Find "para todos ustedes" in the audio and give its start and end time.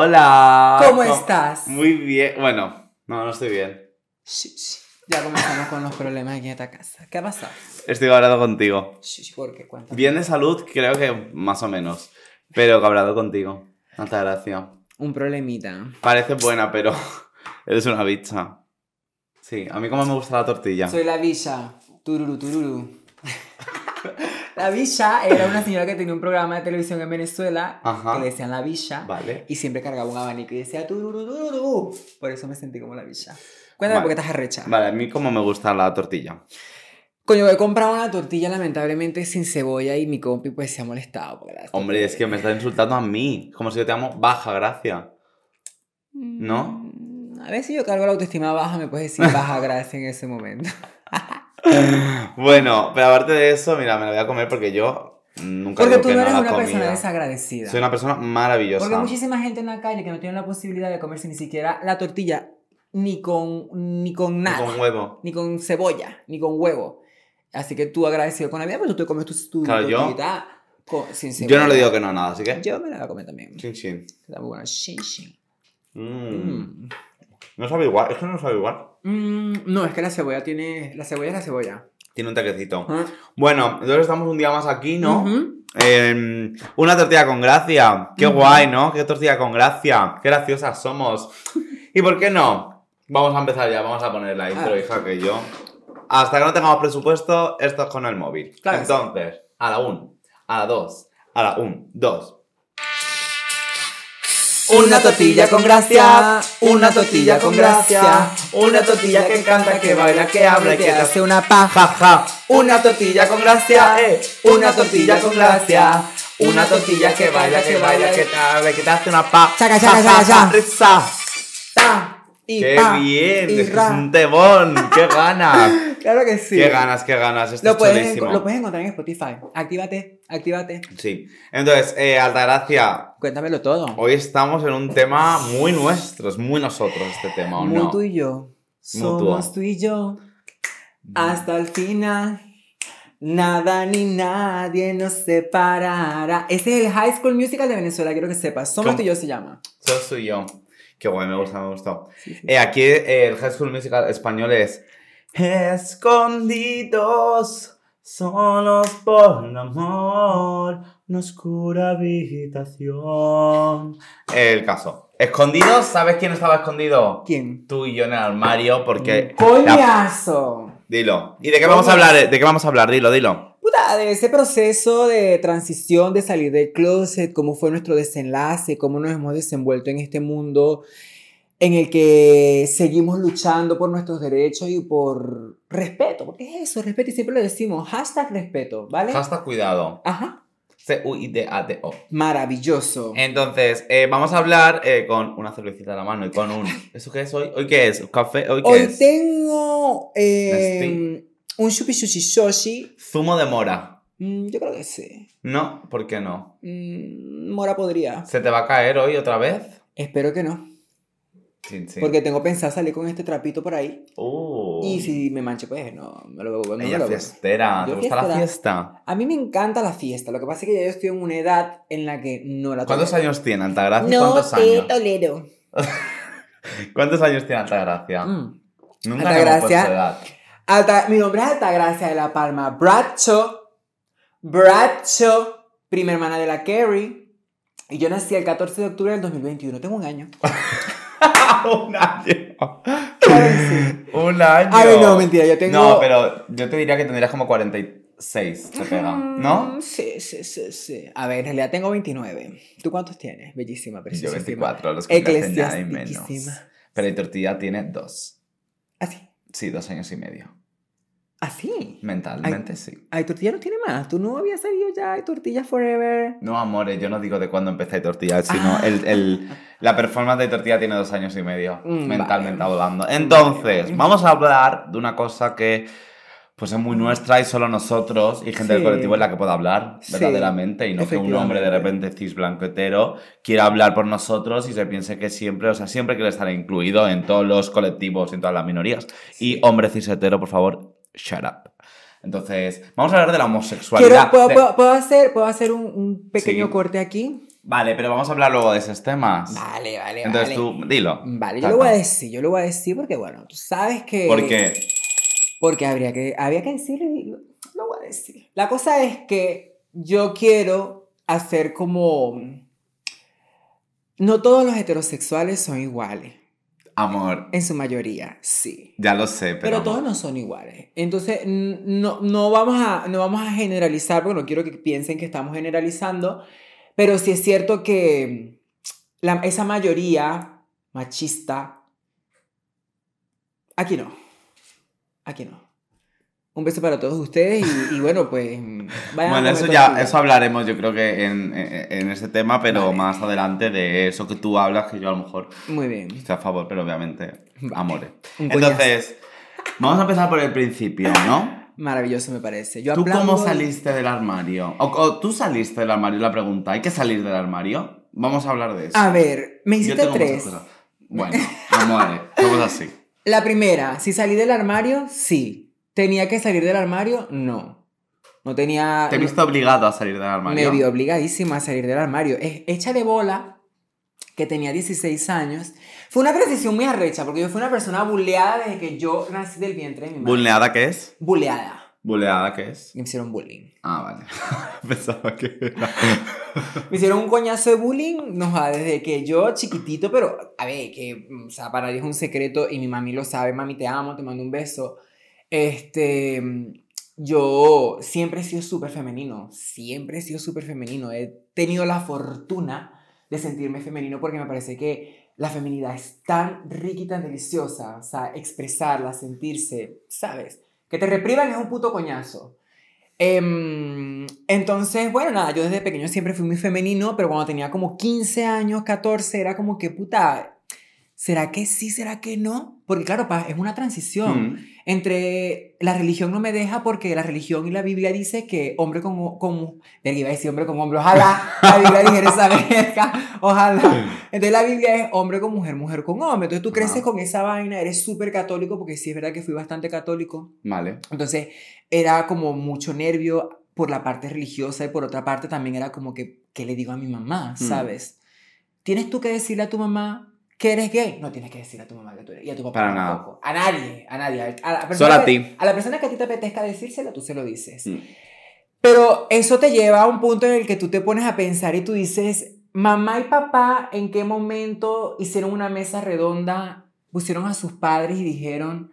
336.80-337.64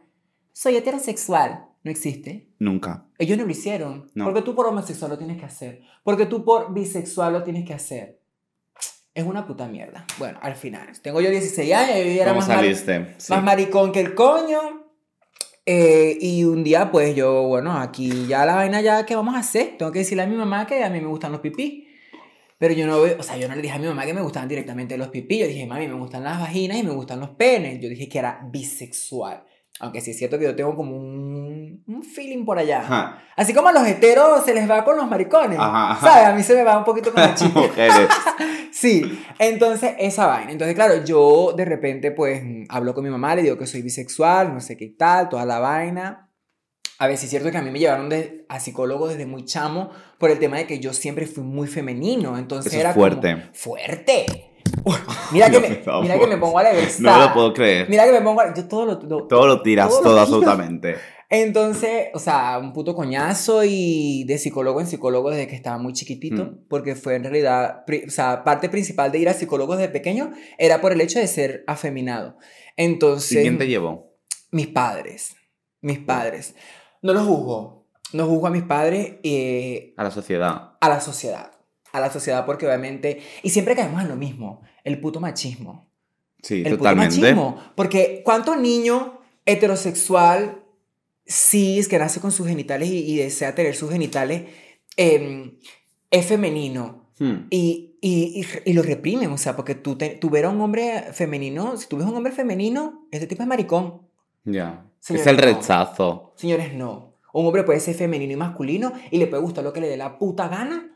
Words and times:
soy 0.54 0.76
heterosexual? 0.78 1.66
No 1.84 1.92
existe. 1.92 2.50
Nunca. 2.58 3.06
Ellos 3.20 3.38
no 3.38 3.46
lo 3.46 3.52
hicieron. 3.52 4.10
No. 4.16 4.26
Porque 4.26 4.42
tú 4.42 4.56
por 4.56 4.66
homosexual 4.66 5.12
lo 5.12 5.18
tienes 5.20 5.38
que 5.38 5.46
hacer. 5.46 5.82
Porque 6.04 6.26
tú 6.26 6.44
por 6.44 6.74
bisexual 6.74 7.34
lo 7.34 7.44
tienes 7.44 7.64
que 7.64 7.74
hacer. 7.76 8.20
Es 9.16 9.24
una 9.24 9.48
puta 9.48 9.66
mierda. 9.68 10.06
Bueno, 10.20 10.38
al 10.42 10.56
final. 10.56 10.90
Tengo 11.02 11.22
yo 11.22 11.30
16 11.32 11.74
años 11.74 11.98
y 12.06 12.16
yo 12.16 12.22
era 12.22 12.34
¿Cómo 12.34 12.46
más, 12.46 12.50
mar-? 12.50 13.14
Sí. 13.18 13.32
más 13.32 13.44
maricón 13.44 13.94
que 13.94 14.02
el 14.02 14.14
coño. 14.14 14.60
Eh, 15.66 16.18
y 16.20 16.44
un 16.44 16.66
día, 16.66 16.92
pues 16.92 17.16
yo, 17.16 17.44
bueno, 17.44 17.78
aquí 17.78 18.28
ya 18.28 18.46
la 18.46 18.56
vaina 18.56 18.82
ya, 18.82 19.06
¿qué 19.06 19.16
vamos 19.16 19.34
a 19.36 19.40
hacer? 19.40 19.78
Tengo 19.80 19.92
que 19.94 20.00
decirle 20.00 20.24
a 20.24 20.28
mi 20.28 20.36
mamá 20.36 20.68
que 20.68 20.84
a 20.84 20.90
mí 20.90 21.00
me 21.00 21.08
gustan 21.08 21.32
los 21.32 21.40
pipí. 21.40 21.88
Pero 22.58 22.74
yo 22.74 22.86
no 22.88 23.02
veo, 23.02 23.16
o 23.18 23.24
sea, 23.24 23.38
yo 23.38 23.48
no 23.48 23.56
le 23.56 23.62
dije 23.62 23.74
a 23.74 23.80
mi 23.80 23.88
mamá 23.88 24.06
que 24.06 24.14
me 24.14 24.22
gustaban 24.22 24.50
directamente 24.50 24.98
los 24.98 25.08
pipí. 25.08 25.40
Yo 25.40 25.48
dije, 25.48 25.66
mami, 25.66 25.88
me 25.88 25.96
gustan 25.96 26.24
las 26.24 26.40
vaginas 26.40 26.78
y 26.78 26.84
me 26.84 26.92
gustan 26.92 27.22
los 27.22 27.30
penes. 27.32 27.80
Yo 27.82 27.88
dije 27.88 28.10
que 28.10 28.20
era 28.20 28.42
bisexual. 28.52 29.46
Aunque 29.80 30.00
sí 30.00 30.12
es 30.12 30.18
cierto 30.18 30.40
que 30.40 30.46
yo 30.46 30.56
tengo 30.56 30.74
como 30.76 30.96
un, 30.96 31.84
un 31.86 32.04
feeling 32.04 32.46
por 32.46 32.58
allá. 32.58 32.80
Ajá. 32.80 33.22
Así 33.36 33.54
como 33.54 33.68
a 33.68 33.74
los 33.74 33.86
heteros 33.86 34.46
se 34.46 34.54
les 34.54 34.70
va 34.70 34.86
con 34.86 34.96
los 34.96 35.08
maricones. 35.10 35.60
Ajá, 35.60 35.92
ajá. 35.92 36.08
¿Sabes? 36.08 36.28
A 36.28 36.34
mí 36.34 36.44
se 36.44 36.56
me 36.56 36.64
va 36.64 36.78
un 36.78 36.86
poquito 36.86 37.12
con 37.12 37.22
las 37.22 37.36
chicas. 37.42 37.72
Sí, 38.72 39.24
entonces 39.40 39.94
esa 40.00 40.28
vaina. 40.28 40.52
Entonces, 40.52 40.76
claro, 40.76 41.06
yo 41.06 41.54
de 41.56 41.64
repente 41.64 42.12
pues 42.12 42.44
hablo 42.68 42.94
con 42.94 43.06
mi 43.06 43.10
mamá, 43.10 43.34
le 43.34 43.42
digo 43.42 43.58
que 43.58 43.66
soy 43.68 43.82
bisexual, 43.82 44.54
no 44.54 44.60
sé 44.60 44.76
qué 44.76 44.88
tal, 44.90 45.30
toda 45.30 45.46
la 45.46 45.60
vaina. 45.60 46.30
A 47.00 47.08
ver, 47.08 47.18
sí 47.18 47.26
es 47.26 47.30
cierto 47.30 47.52
que 47.52 47.58
a 47.58 47.62
mí 47.62 47.72
me 47.72 47.80
llevaron 47.80 48.10
de, 48.10 48.46
a 48.50 48.60
psicólogo 48.60 49.08
desde 49.08 49.26
muy 49.26 49.46
chamo 49.46 49.92
por 50.18 50.30
el 50.30 50.40
tema 50.40 50.58
de 50.58 50.68
que 50.68 50.80
yo 50.80 50.92
siempre 50.94 51.26
fui 51.26 51.44
muy 51.44 51.68
femenino. 51.68 52.38
Entonces 52.38 52.72
Eso 52.74 52.80
es 52.80 52.86
era 52.86 52.94
fuerte. 52.94 53.32
como... 53.32 53.54
Fuerte. 53.54 54.26
Mira, 55.32 55.50
que 55.50 55.60
me, 55.60 55.82
mira 56.02 56.20
que 56.20 56.28
me 56.28 56.38
pongo 56.38 56.60
a 56.60 56.64
la 56.64 56.72
No 57.00 57.20
lo 57.20 57.34
puedo 57.34 57.54
creer. 57.54 57.90
Mira 57.90 58.06
que 58.06 58.12
me 58.12 58.22
pongo 58.22 58.42
a... 58.42 58.54
Yo 58.54 58.68
todo 58.68 58.86
lo... 58.86 58.94
lo- 59.02 59.28
Todo 59.28 59.48
lo 59.48 59.62
tiras, 59.62 59.90
Todo 59.90 59.98
lo 59.98 60.04
todo, 60.04 60.14
tiro. 60.14 60.22
absolutamente. 60.22 60.96
entonces, 61.30 62.08
o 62.14 62.20
sea, 62.20 62.60
un 62.60 62.72
puto 62.72 62.94
coñazo 62.96 63.64
y 63.64 64.24
de 64.26 64.38
psicólogo 64.38 64.80
en 64.80 64.88
psicólogo 64.88 65.32
desde 65.32 65.48
que 65.48 65.56
estaba 65.56 65.78
muy 65.78 65.94
chiquitito, 65.94 66.46
Mm. 66.46 66.68
porque 66.70 66.96
fue 66.96 67.16
en 67.16 67.24
realidad, 67.24 67.84
o 68.08 68.10
sea, 68.12 68.44
parte 68.44 68.70
principal 68.70 69.12
de 69.12 69.20
ir 69.20 69.30
a 69.30 69.34
psicólogo 69.34 69.76
desde 69.76 69.90
pequeño 69.92 70.32
era 70.58 70.82
por 70.82 70.92
el 70.92 71.02
hecho 71.02 71.20
de 71.20 71.28
ser 71.28 71.64
afeminado. 71.68 72.38
Entonces, 72.78 73.40
¿Y 73.40 73.42
quién 73.42 73.58
te 73.58 73.68
llevó? 73.68 74.14
mis 74.52 74.68
padres, 74.68 75.36
mis 75.82 76.00
padres. 76.00 76.56
No 77.02 77.14
los 77.14 77.26
juzgo, 77.26 77.88
no 78.14 78.26
juzgo 78.28 78.48
a 78.48 78.52
mis 78.52 78.64
padres 78.64 79.16
eh, 79.24 79.94
A 79.98 80.04
la 80.04 80.12
sociedad. 80.12 80.74
a 80.80 80.90
la 80.90 81.00
sociedad, 81.02 81.52
a 81.92 82.00
la 82.00 82.12
sociedad 82.12 82.46
porque 82.46 82.66
obviamente, 82.68 83.22
y 83.44 83.50
siempre 83.50 83.76
caemos 83.76 84.02
en 84.02 84.10
lo 84.10 84.16
mismo, 84.16 84.62
el 84.86 85.00
puto 85.02 85.20
machismo. 85.20 85.86
Sí, 86.42 86.64
El 86.66 86.78
totalmente. 86.78 87.16
puto 87.16 87.22
machismo. 87.28 87.58
Porque 87.76 88.22
¿cuánto 88.24 88.56
niño 88.56 89.20
heterosexual 89.46 90.64
cis 91.28 91.88
que 91.88 91.98
nace 91.98 92.20
con 92.22 92.32
sus 92.32 92.48
genitales 92.48 92.90
y, 92.90 93.00
y 93.12 93.18
desea 93.18 93.56
tener 93.56 93.76
sus 93.76 93.92
genitales 93.92 94.44
em, 94.98 95.58
es 96.12 96.26
femenino? 96.26 97.06
Hmm. 97.20 97.48
Y, 97.50 97.96
y, 98.02 98.46
y- 98.66 98.74
lo 98.74 98.82
reprimen, 98.84 99.32
o 99.32 99.38
sea, 99.38 99.56
porque 99.56 99.74
tú, 99.76 99.98
te- 99.98 100.10
tú 100.16 100.30
ver 100.30 100.46
a 100.46 100.50
un 100.50 100.62
hombre 100.62 101.06
femenino, 101.14 101.78
si 101.78 101.88
tú 101.88 101.98
ves 101.98 102.06
a 102.06 102.10
un 102.10 102.16
hombre 102.18 102.34
femenino, 102.34 103.08
este 103.12 103.26
tipo 103.28 103.42
es 103.42 103.48
maricón. 103.48 104.02
Ya. 104.44 104.86
Es 105.10 105.26
el 105.26 105.38
no. 105.38 105.42
rechazo. 105.44 106.34
Señores, 106.36 106.74
no. 106.74 107.14
Un 107.34 107.46
hombre 107.48 107.64
puede 107.64 107.80
ser 107.80 107.96
femenino 107.96 108.34
y 108.34 108.36
masculino 108.36 108.92
y 109.12 109.18
le 109.18 109.28
puede 109.28 109.42
gustar 109.42 109.64
lo 109.64 109.74
que 109.74 109.82
le 109.82 109.88
dé 109.88 109.98
la 109.98 110.18
puta 110.20 110.48
gana 110.48 110.95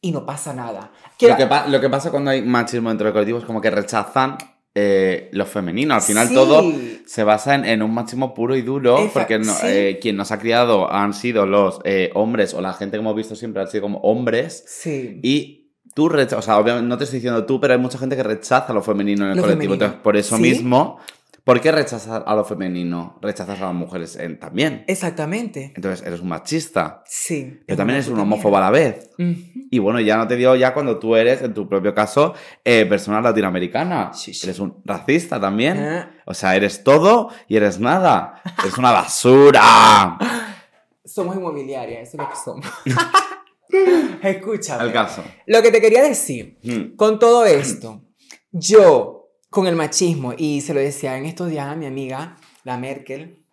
y 0.00 0.12
no 0.12 0.24
pasa 0.24 0.52
nada. 0.54 0.92
Quiero- 1.18 1.34
Lo 1.34 1.38
que, 1.38 1.46
pa- 1.46 1.66
lo 1.66 1.80
que 1.80 1.88
pasa 1.90 2.10
cuando 2.10 2.30
hay 2.30 2.42
machismo 2.42 2.88
dentro 2.88 3.04
del 3.06 3.12
colectivo 3.12 3.38
es 3.38 3.44
como 3.44 3.60
que 3.60 3.70
rechazan 3.70 4.36
eh, 4.74 5.28
lo 5.32 5.44
femenino. 5.44 5.94
Al 5.94 6.02
final 6.02 6.28
Sí. 6.28 6.34
todo 6.34 6.62
se 7.04 7.24
basa 7.24 7.56
en, 7.56 7.64
en 7.64 7.82
un 7.82 7.92
machismo 7.92 8.32
puro 8.32 8.54
y 8.54 8.62
duro, 8.62 9.10
porque 9.12 9.38
no- 9.40 9.52
sí. 9.54 9.66
eh, 9.66 9.98
quien 10.00 10.16
nos 10.16 10.30
ha 10.30 10.38
criado 10.38 10.92
han 10.92 11.14
sido 11.14 11.46
los 11.46 11.80
eh, 11.84 12.10
hombres, 12.14 12.54
o 12.54 12.60
la 12.60 12.72
gente 12.74 12.96
que 12.96 13.00
hemos 13.00 13.16
visto 13.16 13.34
siempre 13.34 13.60
han 13.62 13.68
sido 13.68 13.82
como 13.82 13.98
hombres, 14.00 14.64
Sí. 14.68 15.18
y 15.24 15.72
tú 15.94 16.08
rechazas, 16.08 16.38
o 16.38 16.42
sea, 16.42 16.58
obviamente 16.58 16.86
no 16.88 16.96
te 16.96 17.04
estoy 17.04 17.18
diciendo 17.18 17.44
tú, 17.44 17.60
pero 17.60 17.72
hay 17.74 17.80
mucha 17.80 17.98
gente 17.98 18.14
que 18.14 18.22
rechaza 18.22 18.72
lo 18.72 18.82
femenino 18.82 19.24
en 19.24 19.30
el 19.32 19.36
Lo 19.38 19.42
colectivo. 19.42 19.72
femenino. 19.72 19.84
Entonces, 19.86 20.02
por 20.04 20.16
eso 20.16 20.36
¿Sí? 20.36 20.42
mismo, 20.42 20.98
¿por 21.48 21.62
qué 21.62 21.72
rechazas 21.72 22.22
a 22.26 22.34
lo 22.34 22.44
femenino? 22.44 23.18
Rechazas 23.22 23.58
a 23.62 23.64
las 23.64 23.74
mujeres 23.74 24.16
en- 24.16 24.38
también. 24.38 24.84
Exactamente. 24.86 25.72
Entonces, 25.74 26.06
eres 26.06 26.20
un 26.20 26.28
machista, 26.28 27.02
Sí. 27.06 27.60
pero 27.66 27.78
también 27.78 27.94
eres 27.96 28.08
un 28.08 28.20
homófobo 28.20 28.58
a 28.58 28.60
la 28.60 28.70
vez. 28.70 29.08
Y 29.16 29.78
bueno, 29.78 29.98
ya 29.98 30.18
no 30.18 30.28
te 30.28 30.36
digo 30.36 30.54
ya 30.56 30.74
cuando 30.74 30.98
tú 30.98 31.16
eres, 31.16 31.40
en 31.40 31.54
tu 31.54 31.66
propio 31.66 31.94
caso, 31.94 32.34
eh, 32.62 32.84
persona 32.84 33.22
latinoamericana. 33.22 34.12
Sí, 34.12 34.34
sí. 34.34 34.44
Eres 34.46 34.58
un 34.58 34.82
racista 34.84 35.40
también. 35.40 35.78
Ah. 35.78 36.10
O 36.26 36.34
sea, 36.34 36.54
eres 36.54 36.84
todo 36.84 37.30
y 37.48 37.56
eres 37.56 37.80
nada. 37.80 38.42
Eres 38.62 38.76
una 38.76 38.92
basura. 38.92 40.18
Somos 41.02 41.34
inmobiliaria, 41.34 42.02
eso 42.02 42.18
es 42.18 42.22
lo 42.22 42.28
que 42.28 42.36
somos. 42.36 42.66
Escúchame. 44.22 44.84
El 44.84 44.92
caso. 44.92 45.24
Lo 45.46 45.62
que 45.62 45.70
te 45.70 45.80
quería 45.80 46.02
decir, 46.02 46.58
Mm. 46.62 46.96
con 46.96 47.18
todo 47.18 47.46
esto, 47.46 48.02
yo, 48.52 49.17
con 49.50 49.66
el 49.66 49.76
machismo, 49.76 50.34
y 50.36 50.60
se 50.60 50.74
lo 50.74 50.80
decía 50.80 51.16
en 51.16 51.24
estos 51.26 51.50
días 51.50 51.66
a 51.66 51.74
mi 51.76 51.86
amiga, 51.86 52.36
la 52.64 52.76
Merkel, 52.76 53.44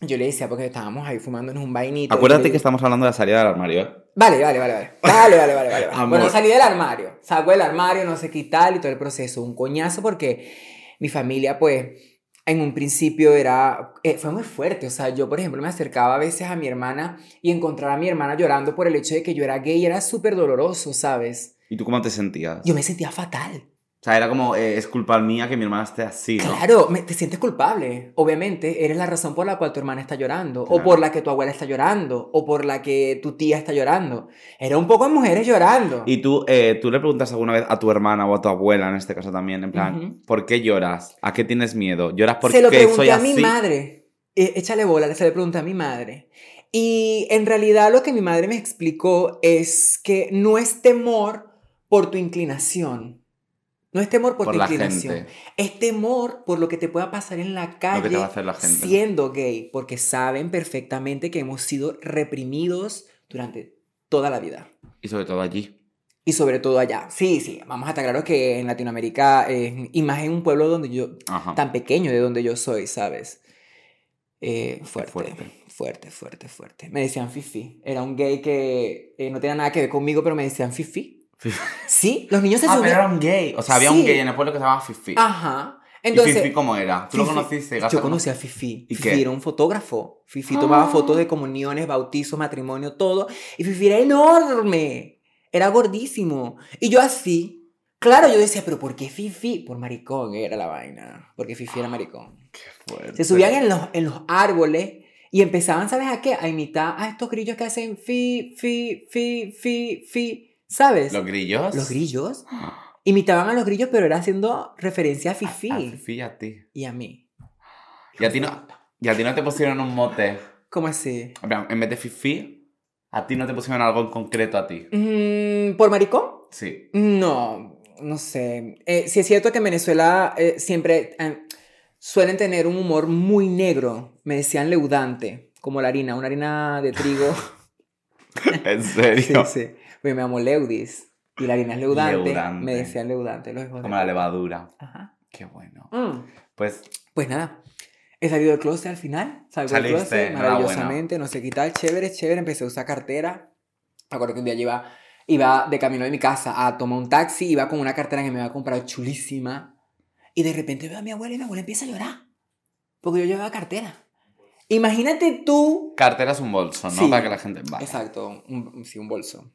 yo 0.00 0.16
le 0.16 0.26
decía 0.26 0.48
porque 0.48 0.66
estábamos 0.66 1.06
ahí 1.08 1.18
fumándonos 1.18 1.62
un 1.64 1.72
vainito. 1.72 2.14
Acuérdate 2.14 2.44
le- 2.44 2.50
que 2.50 2.56
estamos 2.56 2.82
hablando 2.82 3.04
de 3.06 3.10
la 3.10 3.16
salida 3.16 3.38
del 3.38 3.46
armario, 3.48 3.80
¿eh? 3.82 3.88
Vale, 4.16 4.40
vale, 4.42 4.58
vale, 4.58 4.72
vale. 4.74 4.90
Vale, 5.02 5.36
vale, 5.36 5.54
vale, 5.54 5.70
vale. 5.70 5.86
Bueno, 6.08 6.28
salí 6.30 6.48
del 6.48 6.60
armario. 6.60 7.18
Saco 7.22 7.50
del 7.50 7.62
armario, 7.62 8.04
no 8.04 8.16
sé 8.16 8.30
qué 8.30 8.44
tal, 8.44 8.76
y 8.76 8.78
todo 8.80 8.92
el 8.92 8.98
proceso. 8.98 9.42
Un 9.42 9.56
coñazo 9.56 10.02
porque 10.02 10.54
mi 11.00 11.08
familia, 11.08 11.58
pues, 11.58 12.00
en 12.46 12.60
un 12.60 12.74
principio 12.74 13.34
era... 13.34 13.92
eh, 14.04 14.16
fue 14.18 14.30
muy 14.30 14.44
fuerte. 14.44 14.86
O 14.86 14.90
sea, 14.90 15.08
yo, 15.08 15.28
por 15.28 15.40
ejemplo, 15.40 15.60
me 15.60 15.68
acercaba 15.68 16.14
a 16.14 16.18
veces 16.18 16.46
a 16.48 16.54
mi 16.54 16.68
hermana 16.68 17.18
y 17.42 17.50
encontrar 17.50 17.90
a 17.90 17.96
mi 17.96 18.08
hermana 18.08 18.36
llorando 18.36 18.76
por 18.76 18.86
el 18.86 18.94
hecho 18.94 19.14
de 19.16 19.22
que 19.24 19.34
yo 19.34 19.42
era 19.42 19.58
gay 19.58 19.84
era 19.84 20.00
súper 20.00 20.36
doloroso, 20.36 20.92
¿sabes? 20.92 21.56
¿Y 21.68 21.76
tú 21.76 21.84
cómo 21.84 22.00
te 22.00 22.10
sentías? 22.10 22.60
Yo 22.64 22.74
me 22.74 22.82
sentía 22.84 23.10
fatal. 23.10 23.68
O 24.04 24.06
sea, 24.06 24.18
era 24.18 24.28
como, 24.28 24.54
eh, 24.54 24.76
es 24.76 24.86
culpa 24.86 25.18
mía 25.18 25.48
que 25.48 25.56
mi 25.56 25.64
hermana 25.64 25.84
esté 25.84 26.02
así, 26.02 26.36
¿no? 26.36 26.54
Claro, 26.58 26.88
me- 26.90 27.00
te 27.00 27.14
sientes 27.14 27.38
culpable. 27.38 28.12
Obviamente, 28.16 28.84
eres 28.84 28.98
la 28.98 29.06
razón 29.06 29.34
por 29.34 29.46
la 29.46 29.56
cual 29.56 29.72
tu 29.72 29.80
hermana 29.80 30.02
está 30.02 30.14
llorando, 30.14 30.64
o 30.64 30.66
Claro. 30.66 30.84
por 30.84 30.98
la 30.98 31.10
que 31.10 31.22
tu 31.22 31.30
abuela 31.30 31.50
está 31.50 31.64
llorando, 31.64 32.28
o 32.34 32.44
por 32.44 32.66
la 32.66 32.82
que 32.82 33.18
tu 33.22 33.32
tía 33.32 33.56
está 33.56 33.72
llorando. 33.72 34.28
Era 34.58 34.76
un 34.76 34.86
poco 34.86 35.08
de 35.08 35.14
mujeres 35.14 35.46
llorando. 35.46 36.02
Y 36.04 36.18
tú, 36.18 36.44
eh, 36.46 36.78
tú 36.82 36.90
le 36.90 36.98
preguntas 37.00 37.32
alguna 37.32 37.54
vez 37.54 37.64
a 37.66 37.78
tu 37.78 37.90
hermana 37.90 38.26
o 38.28 38.34
a 38.34 38.42
tu 38.42 38.50
abuela, 38.50 38.90
en 38.90 38.96
este 38.96 39.14
caso 39.14 39.32
también, 39.32 39.64
en 39.64 39.72
plan, 39.72 39.96
Ujú. 39.96 40.22
¿por 40.26 40.44
qué 40.44 40.60
lloras? 40.60 41.16
¿A 41.22 41.32
qué 41.32 41.42
tienes 41.44 41.74
miedo? 41.74 42.14
¿Lloras 42.14 42.36
porque 42.42 42.58
se 42.58 42.62
lo 42.62 42.68
pregunté 42.68 42.96
soy 42.96 43.08
a 43.08 43.16
así? 43.16 43.32
mi 43.34 43.40
madre. 43.40 44.06
Eh, 44.36 44.52
échale 44.56 44.84
bola, 44.84 45.14
se 45.14 45.24
le 45.24 45.32
pregunté 45.32 45.56
a 45.56 45.62
mi 45.62 45.72
madre. 45.72 46.28
Y 46.72 47.26
en 47.30 47.46
realidad 47.46 47.90
lo 47.90 48.02
que 48.02 48.12
mi 48.12 48.20
madre 48.20 48.48
me 48.48 48.56
explicó 48.58 49.38
es 49.40 49.98
que 50.04 50.28
no 50.30 50.58
es 50.58 50.82
temor 50.82 51.48
por 51.88 52.10
tu 52.10 52.18
inclinación. 52.18 53.23
No 53.94 54.00
es 54.00 54.10
temor 54.10 54.36
por, 54.36 54.44
Por 54.46 54.56
tu 54.56 54.60
inclinación. 54.62 55.14
gente. 55.14 55.32
Es 55.56 55.78
temor 55.78 56.42
por 56.44 56.58
lo 56.58 56.68
que 56.68 56.76
te 56.76 56.88
pueda 56.88 57.10
pasar 57.10 57.38
en 57.38 57.54
la 57.54 57.78
calle 57.78 58.10
te 58.10 58.16
va 58.16 58.24
a 58.24 58.26
hacer 58.26 58.44
la 58.44 58.52
gente. 58.54 58.86
siendo 58.86 59.30
gay, 59.32 59.70
porque 59.72 59.96
saben 59.96 60.50
perfectamente 60.50 61.30
que 61.30 61.38
hemos 61.38 61.62
sido 61.62 61.96
reprimidos 62.02 63.06
durante 63.30 63.78
toda 64.08 64.28
la 64.30 64.40
vida. 64.40 64.68
Y 65.00 65.08
sobre 65.08 65.24
todo 65.24 65.40
allí. 65.40 65.80
Y 66.24 66.32
sobre 66.32 66.58
todo 66.58 66.78
allá. 66.78 67.08
Sí, 67.10 67.40
sí, 67.40 67.60
vamos 67.66 67.86
a 67.86 67.90
estar 67.90 68.02
claros 68.04 68.24
que 68.24 68.58
en 68.58 68.66
Latinoamérica, 68.66 69.46
eh, 69.48 69.90
y 69.92 70.02
más 70.02 70.22
en 70.24 70.32
un 70.32 70.42
pueblo 70.42 70.68
donde 70.68 70.88
yo, 70.90 71.10
Ajá. 71.28 71.54
tan 71.54 71.70
pequeño 71.70 72.10
de 72.10 72.18
donde 72.18 72.42
yo 72.42 72.56
soy, 72.56 72.86
¿sabes? 72.86 73.42
Eh, 74.40 74.80
fuerte, 74.84 75.12
fuerte. 75.12 75.50
fuerte, 75.68 76.10
fuerte, 76.10 76.48
fuerte, 76.48 76.88
Me 76.90 77.00
decían 77.02 77.30
Fifi. 77.30 77.80
Era 77.84 78.02
un 78.02 78.16
gay 78.16 78.40
que 78.42 79.14
eh, 79.18 79.30
no 79.30 79.40
tenía 79.40 79.54
nada 79.54 79.70
que 79.72 79.80
ver 79.82 79.88
conmigo, 79.88 80.22
pero 80.22 80.34
me 80.34 80.42
decían 80.44 80.72
Fifi. 80.72 81.23
Sí, 81.86 82.28
los 82.30 82.42
niños 82.42 82.60
se 82.60 82.66
Ah, 82.66 82.70
pero 82.72 82.82
subían. 82.84 82.98
era 82.98 83.08
un 83.08 83.20
gay. 83.20 83.54
O 83.56 83.62
sea, 83.62 83.76
había 83.76 83.90
un 83.90 83.98
Sí. 84.00 84.06
gay 84.06 84.18
en 84.20 84.28
el 84.28 84.34
pueblo 84.34 84.52
que 84.52 84.58
se 84.58 84.64
llamaba 84.64 84.80
Fifi. 84.80 85.14
Ajá. 85.16 85.78
¿Y 86.02 86.08
Entonces, 86.08 86.36
Fifi 86.42 86.52
cómo 86.52 86.76
era? 86.76 87.08
¿Tú 87.10 87.16
lo 87.18 87.24
Fifi- 87.24 87.28
conociste? 87.28 87.80
Yo 87.90 88.00
conocí 88.02 88.28
a 88.30 88.34
Fifi. 88.34 88.86
¿Y 88.88 88.94
Fifi 88.94 89.08
qué? 89.10 89.20
era 89.22 89.30
un 89.30 89.40
fotógrafo. 89.40 90.22
Fifi 90.26 90.54
tomaba 90.56 90.84
Ah. 90.84 90.88
fotos 90.88 91.16
de 91.16 91.26
comuniones, 91.26 91.86
bautizos, 91.86 92.38
matrimonio, 92.38 92.94
todo. 92.94 93.26
Y 93.58 93.64
Fifi 93.64 93.86
era 93.86 93.98
enorme. 93.98 95.20
Era 95.52 95.68
gordísimo. 95.68 96.56
Y 96.80 96.88
yo 96.90 97.00
así. 97.00 97.60
Claro, 97.98 98.28
yo 98.28 98.38
decía, 98.38 98.62
pero 98.64 98.78
¿por 98.78 98.96
qué 98.96 99.08
Fifi? 99.08 99.60
Por 99.60 99.78
maricón 99.78 100.34
era 100.34 100.56
la 100.56 100.66
vaina. 100.66 101.32
Porque 101.36 101.54
Fifi 101.54 101.78
era 101.78 101.88
maricón. 101.88 102.36
Fuerte. 102.86 103.16
Se 103.16 103.24
subían 103.24 103.54
en 103.54 103.68
los, 103.70 103.80
en 103.94 104.04
los 104.04 104.22
árboles 104.28 105.04
y 105.30 105.40
empezaban, 105.40 105.88
¿sabes 105.88 106.08
a 106.08 106.20
qué? 106.20 106.34
A 106.34 106.48
imitar 106.48 106.96
a 106.98 107.08
estos 107.08 107.30
grillos 107.30 107.56
que 107.56 107.64
hacen 107.64 107.96
fi, 107.96 108.54
fi, 108.58 109.06
fi, 109.10 109.52
fi, 109.58 110.04
fi. 110.06 110.53
¿Sabes? 110.68 111.12
¿Los 111.12 111.24
grillos? 111.24 111.74
Los 111.74 111.90
grillos. 111.90 112.44
Imitaban 113.04 113.50
a 113.50 113.52
los 113.52 113.64
grillos, 113.66 113.90
pero 113.92 114.06
era 114.06 114.16
haciendo 114.16 114.74
referencia 114.78 115.32
a 115.32 115.34
Fifi. 115.34 115.70
A 115.70 115.76
Fifi 115.78 116.14
y 116.14 116.20
a 116.22 116.38
ti. 116.38 116.56
Y 116.72 116.84
a 116.86 116.92
mí. 116.92 117.28
¿Y 118.18 118.24
a 118.24 118.30
ti 118.30 118.40
no, 118.40 118.66
y 119.00 119.08
a 119.08 119.16
ti 119.16 119.24
no 119.24 119.34
te 119.34 119.42
pusieron 119.42 119.80
un 119.80 119.94
mote? 119.94 120.38
¿Cómo 120.70 120.86
así? 120.86 121.34
En 121.42 121.80
vez 121.80 121.90
de 121.90 121.96
Fifi, 121.96 122.70
¿a 123.10 123.26
ti 123.26 123.36
no 123.36 123.46
te 123.46 123.52
pusieron 123.54 123.82
algo 123.82 124.00
en 124.00 124.08
concreto 124.08 124.56
a 124.56 124.66
ti? 124.66 124.86
Mm, 124.90 125.76
¿Por 125.76 125.90
maricón? 125.90 126.24
Sí. 126.50 126.88
No, 126.94 127.80
no 128.00 128.18
sé. 128.18 128.76
Eh, 128.86 129.08
sí 129.08 129.20
es 129.20 129.26
cierto 129.26 129.52
que 129.52 129.58
en 129.58 129.64
Venezuela 129.64 130.34
eh, 130.38 130.54
siempre 130.58 131.16
eh, 131.18 131.38
suelen 131.98 132.36
tener 132.36 132.66
un 132.66 132.76
humor 132.76 133.06
muy 133.06 133.48
negro. 133.48 134.20
Me 134.24 134.36
decían 134.36 134.70
leudante, 134.70 135.52
como 135.60 135.82
la 135.82 135.88
harina, 135.88 136.14
una 136.14 136.26
harina 136.28 136.80
de 136.80 136.92
trigo. 136.92 137.34
¿En 138.64 138.82
sí, 138.82 138.90
serio? 138.94 139.44
sí. 139.44 139.66
Pues 139.66 139.83
me 140.12 140.20
llamo 140.20 140.40
Leudis. 140.40 141.10
Y 141.38 141.46
la 141.46 141.54
harina 141.54 141.74
es 141.74 141.80
leudante. 141.80 142.16
Leudante. 142.18 142.64
Me 142.64 142.74
decían 142.74 143.08
leudante 143.08 143.52
los 143.52 143.64
hijos 143.64 143.76
de 143.78 143.82
Como 143.82 143.94
la 143.94 144.02
puta. 144.02 144.06
levadura. 144.06 144.70
Ajá. 144.78 145.16
Qué 145.30 145.46
bueno. 145.46 145.88
Mm. 145.90 146.26
Pues 146.54 146.82
Pues 147.14 147.28
nada. 147.28 147.60
He 148.20 148.28
salido 148.28 148.50
del 148.52 148.60
closet 148.60 148.86
al 148.90 148.96
final. 148.96 149.46
Salgo 149.50 149.74
del 149.74 149.86
closet 149.88 150.32
maravillosamente. 150.34 151.18
No 151.18 151.26
sé 151.26 151.42
qué 151.42 151.50
tal. 151.50 151.72
Chévere, 151.72 152.12
chévere. 152.12 152.38
Empecé 152.38 152.64
a 152.64 152.66
usar 152.68 152.86
cartera. 152.86 153.50
Me 154.10 154.14
acuerdo 154.16 154.34
que 154.34 154.40
un 154.40 154.44
día 154.44 154.54
yo 154.54 154.60
iba, 154.62 154.84
iba 155.26 155.66
de 155.68 155.78
camino 155.78 156.04
de 156.04 156.10
mi 156.10 156.18
casa 156.18 156.66
a 156.66 156.78
tomar 156.78 156.98
un 156.98 157.08
taxi. 157.08 157.46
Iba 157.46 157.68
con 157.68 157.80
una 157.80 157.94
cartera 157.94 158.22
que 158.22 158.30
me 158.30 158.40
había 158.40 158.52
comprado 158.52 158.84
chulísima. 158.86 159.76
Y 160.34 160.42
de 160.44 160.52
repente 160.52 160.88
veo 160.88 160.98
a 160.98 161.02
mi 161.02 161.10
abuela 161.10 161.34
y 161.34 161.38
mi 161.38 161.44
abuela 161.44 161.60
empieza 161.60 161.84
a 161.84 161.88
llorar. 161.88 162.26
Porque 163.00 163.20
yo 163.20 163.26
llevaba 163.26 163.50
cartera. 163.50 164.06
Imagínate 164.68 165.42
tú. 165.44 165.94
cartera 165.96 166.32
es 166.32 166.40
un 166.40 166.50
bolso, 166.52 166.88
¿no? 166.88 166.94
Sí. 166.94 167.08
Para 167.10 167.22
que 167.22 167.28
la 167.28 167.38
gente 167.38 167.62
vaya. 167.70 167.84
Exacto. 167.84 168.42
Un, 168.48 168.84
sí, 168.84 168.98
un 168.98 169.08
bolso. 169.08 169.52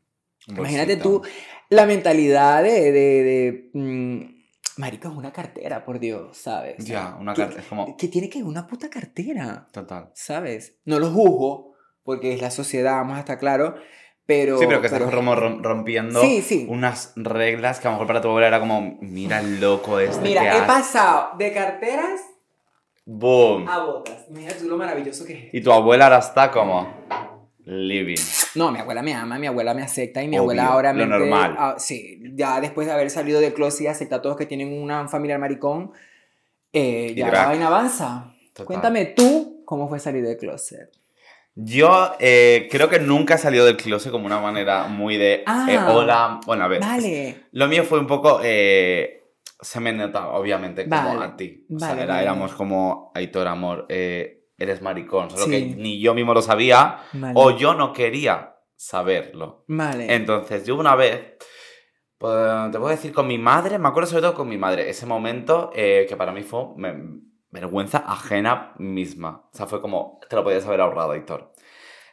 Imagínate 0.48 0.98
tú 0.98 1.22
la 1.70 1.86
mentalidad 1.86 2.64
de. 2.64 2.92
de, 2.92 3.24
de 3.24 3.70
mm, 3.74 4.40
marico, 4.78 5.10
es 5.10 5.14
una 5.16 5.32
cartera, 5.32 5.84
por 5.86 6.00
Dios, 6.00 6.38
¿sabes? 6.38 6.84
Ya, 6.86 7.16
una 7.20 7.34
¿qué- 7.34 7.42
cartera. 7.42 7.62
Es 7.62 7.68
como. 7.68 7.98
que 7.98 8.08
tiene 8.08 8.30
que 8.30 8.42
una 8.44 8.66
puta 8.68 8.90
cartera, 8.90 9.68
Total. 9.72 10.10
¿sabes? 10.14 10.78
No 10.86 11.00
lo 11.00 11.10
juzgo, 11.12 11.74
porque 12.04 12.34
es 12.34 12.42
la 12.42 12.50
sociedad, 12.52 12.94
vamos 12.94 13.18
a 13.18 13.20
estar 13.20 13.38
claro, 13.38 13.76
pero... 14.26 14.58
Sí, 14.60 14.66
pero 14.68 14.80
que 14.82 14.88
estás 14.88 15.04
como 15.14 15.36
rom- 15.36 15.62
rompiendo 15.62 16.22
Sí, 16.22 16.42
sí. 16.42 16.66
unas 16.70 17.14
reglas 17.16 17.80
que 17.80 17.88
a 17.88 17.92
lo 17.92 17.96
mejor 17.96 18.08
para 18.08 18.22
tu 18.22 18.30
abuela 18.30 18.48
era 18.48 18.60
como, 18.60 18.98
mira 19.02 19.40
el 19.40 19.60
loco 19.60 20.00
este 20.00 20.22
Mira, 20.22 20.42
que 20.42 20.48
he 20.48 20.52
hace". 20.52 20.68
pasado 20.68 21.38
de 21.38 21.52
carteras 21.54 22.22
¡Boom! 23.06 23.68
a 23.68 23.84
botas. 23.84 24.26
Imagínate 24.30 24.60
tú 24.60 24.68
lo 24.70 24.78
maravilloso 24.78 25.26
que 25.26 25.48
es. 25.48 25.54
Y 25.54 25.62
tu 25.62 25.72
abuela 25.72 26.06
ahora 26.06 26.20
está 26.20 26.52
como 26.52 26.88
living. 27.70 28.18
No, 28.56 28.72
mi 28.72 28.80
abuela 28.80 29.02
me 29.02 29.14
ama, 29.14 29.38
mi 29.40 29.48
abuela 29.48 29.74
me 29.74 29.84
acepta 29.84 30.22
y 30.24 30.28
mi 30.28 30.36
Obvio, 30.38 30.42
abuela 30.42 30.66
ahora 30.68 30.94
lo 30.94 31.06
normal. 31.06 31.56
ah, 31.58 31.76
sí, 31.78 32.20
ya 32.34 32.60
después 32.62 32.88
de 32.88 32.94
haber 32.94 33.10
salido 33.10 33.40
del 33.40 33.54
closet 33.54 33.82
y 33.82 33.88
acepta 33.88 34.18
a 34.18 34.22
todos 34.22 34.38
que 34.38 34.46
tienen 34.46 34.74
una 34.74 35.08
familia 35.08 35.38
maricón, 35.38 35.92
eh, 36.74 37.14
ya 37.16 37.30
la 37.32 37.46
vaina 37.46 37.68
avanza. 37.68 38.34
Total. 38.54 38.66
Cuéntame 38.66 39.06
tú 39.06 39.62
cómo 39.66 39.88
fue 39.88 40.00
salir 40.00 40.24
del 40.26 40.38
closet. 40.38 40.90
Yo 41.56 42.14
eh, 42.20 42.68
creo 42.72 42.90
que 42.90 43.00
nunca 43.00 43.36
he 43.36 43.38
salido 43.38 43.66
del 43.66 43.76
closet 43.78 44.12
como 44.12 44.26
una 44.26 44.40
manera 44.40 44.88
muy 44.88 45.18
de 45.18 45.44
Ah. 45.46 45.68
eh, 45.70 45.78
hola. 45.78 46.40
Bueno, 46.46 46.64
a 46.64 46.68
ver. 46.68 46.80
Vale. 46.82 47.36
Lo 47.52 47.68
mío 47.68 47.84
fue 47.84 48.00
un 48.00 48.08
poco. 48.08 48.40
eh, 48.44 49.16
se 49.62 49.82
me 49.82 49.92
nota, 49.92 50.30
obviamente, 50.30 50.88
como 50.88 51.16
Vale, 51.16 51.26
a 51.26 51.36
ti. 51.36 51.66
O 51.76 51.78
sea, 51.80 51.90
vale, 51.90 52.04
era- 52.04 52.14
vale. 52.14 52.24
éramos 52.24 52.54
como 52.54 53.12
Aitor, 53.14 53.46
amor, 53.48 53.86
eh, 53.90 54.39
eres 54.60 54.82
maricón. 54.82 55.30
Solo 55.32 55.46
Sí. 55.46 55.52
que 55.52 55.76
ni 55.76 56.00
yo 56.00 56.14
mismo 56.14 56.34
lo 56.34 56.42
sabía 56.42 57.00
Vale. 57.14 57.34
o 57.36 57.52
yo 57.52 57.74
no 57.74 57.94
quería 57.94 58.56
saberlo. 58.76 59.64
Vale. 59.68 60.14
Entonces, 60.14 60.66
yo 60.66 60.76
una 60.76 60.96
vez, 60.96 61.38
pues, 62.18 62.72
te 62.72 62.78
puedo 62.78 62.90
decir 62.92 63.14
con 63.14 63.28
mi 63.28 63.38
madre, 63.38 63.78
me 63.80 63.88
acuerdo 63.88 64.10
sobre 64.10 64.24
todo 64.24 64.34
con 64.34 64.50
mi 64.50 64.58
madre, 64.58 64.90
ese 64.90 65.06
momento 65.06 65.72
eh, 65.74 66.06
que 66.08 66.16
para 66.18 66.32
mí 66.32 66.44
fue 66.44 66.66
me- 66.76 67.22
vergüenza 67.52 68.00
ajena 68.06 68.74
misma. 68.78 69.46
O 69.52 69.58
sea, 69.58 69.66
fue 69.66 69.82
como, 69.82 70.20
te 70.30 70.36
lo 70.36 70.44
podías 70.44 70.66
haber 70.66 70.82
ahorrado, 70.82 71.14
Héctor. 71.14 71.52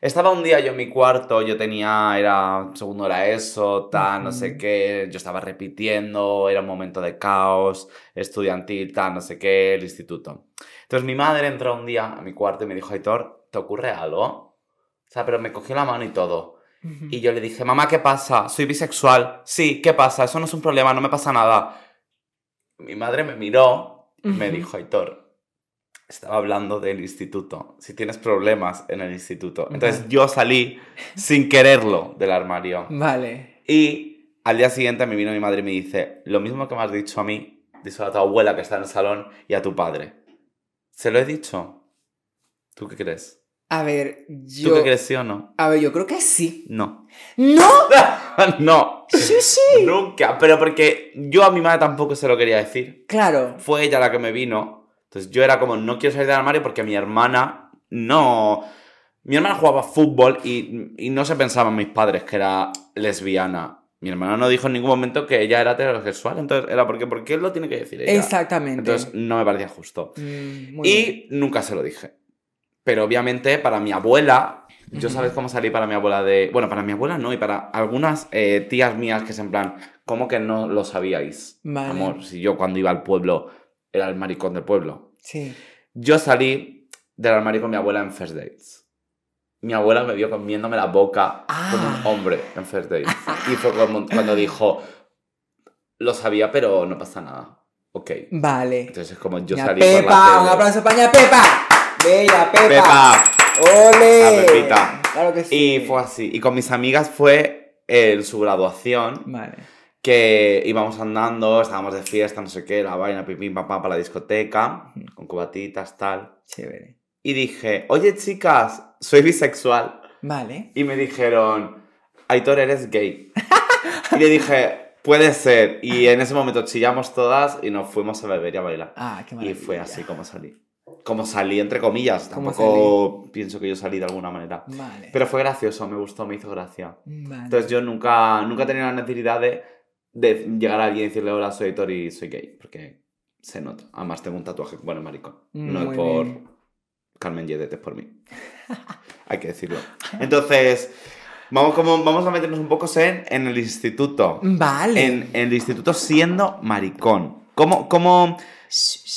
Estaba 0.01 0.31
un 0.31 0.43
día 0.43 0.61
yo 0.61 0.71
en 0.73 0.77
mi 0.77 0.89
cuarto, 0.91 1.41
yo 1.43 1.57
tenía, 1.57 2.15
era, 2.19 2.71
segundo 2.75 3.07
era 3.07 3.27
eso, 3.29 3.89
tal, 3.91 4.25
no 4.25 4.31
sé 4.33 4.57
qué, 4.57 5.09
yo 5.11 5.17
estaba 5.17 5.41
repitiendo, 5.41 6.49
era 6.51 6.61
un 6.61 6.67
momento 6.67 7.01
de 7.01 7.19
caos, 7.19 7.89
estudiantil, 8.15 8.93
tal, 8.93 9.15
no 9.15 9.21
sé 9.21 9.39
qué, 9.39 9.75
el 9.75 9.83
instituto. 9.83 10.45
Entonces 10.87 11.05
mi 11.05 11.17
madre 11.17 11.49
entró 11.49 11.75
un 11.75 11.85
día 11.85 12.13
a 12.13 12.23
mi 12.23 12.33
cuarto 12.33 12.63
y 12.63 12.69
me 12.69 12.75
dijo, 12.77 12.93
Aitor, 12.93 13.49
¿te 13.51 13.59
ocurre 13.59 13.91
algo? 13.91 14.23
O 14.23 15.09
sea, 15.09 15.25
pero 15.27 15.41
me 15.41 15.53
cogió 15.53 15.75
la 15.75 15.85
mano 15.85 16.05
y 16.05 16.11
todo. 16.11 16.61
Y 17.11 17.21
yo 17.21 17.33
le 17.33 17.41
dije, 17.41 17.65
mamá, 17.65 17.89
¿qué 17.89 17.99
pasa? 17.99 18.49
Soy 18.49 18.65
bisexual. 18.67 19.43
Sí, 19.45 19.83
¿qué 19.83 19.93
pasa? 19.93 20.23
Eso 20.23 20.39
no 20.39 20.45
es 20.45 20.55
un 20.55 20.63
problema, 20.63 20.95
no 20.95 21.01
me 21.01 21.09
pasa 21.09 21.33
nada. 21.33 21.81
Mi 22.79 22.95
madre 22.95 23.25
me 23.25 23.35
miró 23.35 24.13
y 24.23 24.29
me 24.29 24.53
dijo, 24.53 24.77
Aitor, 24.77 25.35
estaba 26.09 26.37
hablando 26.37 26.79
del 26.79 27.01
instituto. 27.01 27.75
Si 27.81 27.95
tienes 27.95 28.19
problemas 28.19 28.85
en 28.89 29.01
el 29.01 29.13
instituto. 29.13 29.69
Entonces 29.73 30.03
Vale. 30.03 30.11
yo 30.11 30.29
salí 30.29 30.79
sin 31.17 31.49
quererlo 31.49 32.15
del 32.19 32.31
armario. 32.31 32.87
Vale. 32.91 33.63
Y 33.67 34.39
al 34.45 34.59
día 34.59 34.71
siguiente 34.71 35.07
me 35.07 35.17
vino 35.17 35.33
mi 35.33 35.41
madre 35.41 35.61
y 35.61 35.65
me 35.65 35.73
dice, 35.73 36.23
lo 36.27 36.39
mismo 36.39 36.69
que 36.69 36.77
me 36.77 36.83
has 36.83 36.93
dicho 36.93 37.21
a 37.21 37.25
mí, 37.25 37.65
díselo 37.83 38.11
a 38.11 38.13
tu 38.13 38.19
abuela 38.19 38.55
que 38.55 38.63
está 38.63 38.77
en 38.77 38.83
el 38.83 38.89
salón 38.89 39.27
y 39.49 39.55
a 39.55 39.63
tu 39.63 39.75
padre. 39.75 40.26
¿Se 40.97 41.11
lo 41.11 41.19
he 41.19 41.27
dicho? 41.27 41.83
¿Tú 42.75 42.89
qué 42.89 42.97
crees? 42.97 43.43
A 43.69 43.83
ver, 43.83 44.25
¿Tú 44.27 44.35
yo... 44.47 44.75
qué 44.77 44.83
crees, 44.83 45.03
sí 45.03 45.15
o 45.15 45.23
no? 45.23 45.53
A 45.59 45.69
ver, 45.69 45.79
yo 45.79 45.93
creo 45.93 46.07
que 46.07 46.23
sí. 46.23 46.65
No. 46.71 47.07
¡No! 47.37 47.71
no, 48.61 49.05
¡Sí, 49.11 49.35
sí! 49.41 49.85
nunca. 49.85 50.39
Pero 50.39 50.59
porque 50.59 51.13
yo 51.15 51.45
a 51.45 51.51
mi 51.51 51.61
madre 51.61 51.81
tampoco 51.81 52.17
se 52.17 52.27
lo 52.27 52.39
quería 52.39 52.57
decir. 52.57 53.05
Claro. 53.07 53.57
Fue 53.59 53.83
ella 53.85 54.01
la 54.01 54.11
que 54.11 54.19
me 54.19 54.33
vino. 54.33 54.89
Entonces 55.05 55.31
yo 55.31 55.45
era 55.45 55.61
como, 55.61 55.77
no 55.77 55.99
quiero 55.99 56.15
salir 56.15 56.29
del 56.29 56.37
armario 56.37 56.63
porque 56.63 56.83
mi 56.83 56.95
hermana 56.95 57.73
no... 57.91 58.65
Mi 59.23 59.37
hermana 59.37 59.57
jugaba 59.57 59.83
fútbol 59.83 60.39
y, 60.45 60.95
y 60.97 61.11
no 61.11 61.27
se 61.27 61.37
pensaba 61.37 61.69
en 61.69 61.77
mis 61.77 61.89
padres 61.89 62.25
que 62.25 62.37
era 62.37 62.73
lesbiana. 62.95 63.86
Mi 64.07 64.13
hermana 64.13 64.37
no 64.37 64.49
dijo 64.49 64.69
en 64.69 64.75
ningún 64.75 64.91
momento 64.91 65.27
que 65.27 65.43
ella 65.43 65.61
era 65.61 65.73
heterosexual. 65.73 66.39
Entonces 66.39 66.71
era 66.71 66.87
porque, 66.87 67.09
¿por 67.09 67.25
qué 67.25 67.35
él 67.35 67.41
lo 67.41 67.51
tiene 67.51 67.69
que 67.69 67.79
decir 67.79 68.01
ella? 68.01 68.13
Exactamente. 68.13 68.79
Entonces 68.79 69.13
no 69.13 69.37
me 69.37 69.45
parecía 69.45 69.67
justo. 69.67 70.13
Mm, 70.17 70.81
bien. 70.81 70.85
Y 70.85 71.27
nunca 71.31 71.61
se 71.61 71.75
lo 71.75 71.83
dije. 71.83 72.13
Pero 72.85 73.03
obviamente 73.03 73.59
para 73.59 73.81
mi 73.81 73.91
abuela, 73.91 74.65
yo 74.93 75.11
sabes 75.11 75.33
cómo 75.33 75.49
salí 75.49 75.71
para 75.71 75.89
mi 75.89 75.95
abuela 75.95 76.23
de... 76.23 76.51
Bueno, 76.53 76.69
para 76.69 76.85
mi 76.85 76.93
abuela 76.93 77.19
no, 77.19 77.33
y 77.33 77.37
para 77.37 77.59
algunas 77.59 78.29
eh, 78.31 78.65
tías 78.71 78.97
mías 78.97 79.25
que 79.25 79.33
es 79.33 79.41
en 79.41 79.51
plan, 79.51 79.75
¿cómo 80.05 80.29
que 80.29 80.39
no 80.39 80.69
lo 80.69 80.85
sabíais? 80.85 81.59
Vale. 81.65 81.91
Amor, 81.91 82.23
si 82.23 82.41
yo 82.41 82.57
cuando 82.57 82.79
iba 82.79 82.91
al 82.91 83.03
pueblo 83.03 83.51
era 83.93 84.09
el 84.09 84.15
maricón 84.15 84.55
del 84.55 84.63
pueblo. 84.63 85.15
Sí. 85.19 85.53
Yo 85.95 86.21
salí 86.21 86.89
del 87.17 87.33
armario 87.33 87.61
con 87.61 87.71
mi 87.71 87.77
abuela 87.77 88.03
en 88.03 88.13
First 88.13 88.37
Dates. 88.37 88.86
Mi 89.67 89.73
abuela 89.73 90.05
me 90.05 90.15
vio 90.15 90.31
comiéndome 90.31 90.77
la 90.77 90.87
boca 90.87 91.45
con 91.47 91.81
Ah. 91.81 92.01
un 92.01 92.07
hombre 92.07 92.41
en 92.55 92.65
First 92.65 92.89
Dates. 92.89 93.09
Y 93.51 93.57
fue 93.57 93.73
cuando 93.73 94.35
dijo, 94.37 94.81
lo 95.99 96.15
sabía, 96.15 96.53
pero 96.53 96.87
no 96.87 96.97
pasa 96.97 97.21
nada. 97.21 97.59
Ok. 97.93 98.11
Vale. 98.31 98.81
Entonces 98.83 99.13
es 99.13 99.19
como 99.19 99.39
yo 99.41 99.57
salí 99.57 99.81
por 99.81 99.91
la 99.91 99.99
Pepa, 100.01 100.31
un 100.35 100.39
tele. 100.45 100.51
aplauso 100.53 100.83
para 100.85 100.97
Ña 100.97 101.11
Pepa. 101.11 101.43
Bella 102.05 102.53
Pepa. 102.53 102.69
Pepa. 102.69 103.25
¡Ole! 103.91 104.25
A 104.43 104.47
Pepita. 104.47 105.01
Claro 105.13 105.33
que 105.35 105.43
sí. 105.45 105.57
Y 105.57 105.81
fue 105.87 106.01
así. 106.01 106.31
Y 106.33 106.39
con 106.39 106.55
mis 106.55 106.71
amigas 106.71 107.11
fue 107.11 107.83
en 107.89 108.23
su 108.23 108.39
graduación, 108.39 109.23
Vale. 109.27 109.57
que 110.03 110.63
íbamos 110.67 111.01
andando, 111.01 111.61
estábamos 111.63 111.95
de 111.95 112.03
fiesta, 112.03 112.41
no 112.41 112.49
sé 112.49 112.65
qué, 112.65 112.83
la 112.85 112.95
vaina, 112.97 113.25
pipín, 113.27 113.55
papá, 113.55 113.83
para 113.83 113.95
la 113.95 113.99
discoteca, 113.99 114.93
con 115.15 115.27
cubatitas, 115.27 115.97
tal. 115.97 116.37
Chévere. 116.47 116.96
Y 117.27 117.33
dije, 117.33 117.87
oye 117.89 118.15
chicas, 118.15 118.85
soy 119.01 119.21
bisexual. 119.23 120.01
Vale. 120.23 120.71
Y 120.77 120.85
me 120.85 120.95
dijeron, 120.95 121.83
Aitor, 122.29 122.61
eres 122.61 122.89
gay. 122.89 123.33
y 124.13 124.17
le 124.21 124.29
dije, 124.29 124.93
puede 125.03 125.33
ser. 125.35 125.81
Y 125.83 126.07
en 126.07 126.21
ese 126.21 126.35
momento 126.35 126.65
chillamos 126.65 127.15
todas 127.15 127.59
y 127.65 127.71
nos 127.73 127.91
fuimos 127.91 128.23
a 128.23 128.29
beber 128.29 128.55
y 128.55 128.59
a 128.59 128.61
bailar. 128.61 128.93
Ah, 128.97 129.25
qué 129.29 129.35
Y 129.35 129.39
maravilla. 129.39 129.61
fue 129.61 129.79
así 129.81 130.05
como 130.05 130.23
salí. 130.23 130.57
Como 131.03 131.27
salí, 131.27 131.59
entre 131.59 131.81
comillas. 131.81 132.31
¿Cómo 132.33 132.53
Tampoco 132.53 133.33
pienso 133.33 133.59
que 133.59 133.71
yo 133.71 133.75
salí 133.75 133.99
de 133.99 134.05
alguna 134.05 134.31
manera. 134.31 134.63
Vale. 134.69 135.11
Pero 135.13 135.27
fue 135.27 135.41
gracioso, 135.41 135.89
me 135.89 135.97
gustó, 135.97 136.29
me 136.29 136.37
hizo 136.37 136.49
gracia. 136.49 136.97
Vale. 137.07 137.43
Entonces 137.43 137.69
yo 137.69 137.81
nunca, 137.81 138.41
nunca 138.43 138.63
he 138.63 138.67
tenido 138.67 138.87
la 138.87 138.93
necesidad 138.93 139.41
de, 139.41 139.65
de 140.13 140.47
llegar 140.61 140.81
a 140.81 140.85
alguien 140.85 141.07
y 141.07 141.09
decirle, 141.09 141.33
hola, 141.33 141.51
soy 141.51 141.71
Aitor 141.71 141.91
y 141.91 142.13
soy 142.13 142.29
gay. 142.29 142.57
Porque 142.57 143.03
se 143.41 143.61
nota. 143.61 143.83
Además 143.93 144.23
tengo 144.23 144.37
un 144.37 144.45
tatuaje, 144.45 144.77
bueno, 144.81 145.03
maricón. 145.03 145.37
No 145.53 145.81
Muy 145.81 145.91
es 145.91 145.97
por 145.97 146.25
bien. 146.25 146.46
Carmen 147.19 147.47
Yedet, 147.47 147.73
es 147.73 147.79
por 147.79 147.95
mí. 147.95 148.09
Hay 149.29 149.39
que 149.39 149.49
decirlo. 149.49 149.79
Entonces, 150.21 150.91
vamos, 151.51 151.75
como, 151.75 152.03
vamos 152.05 152.27
a 152.27 152.31
meternos 152.31 152.59
un 152.59 152.69
poco 152.69 152.87
en, 152.97 153.25
en 153.29 153.47
el 153.47 153.59
instituto. 153.59 154.41
Vale. 154.43 155.05
En, 155.05 155.31
en 155.33 155.49
el 155.49 155.53
instituto 155.55 155.93
siendo 155.95 156.59
maricón. 156.63 157.39
¿Cómo, 157.55 157.89
cómo 157.89 158.37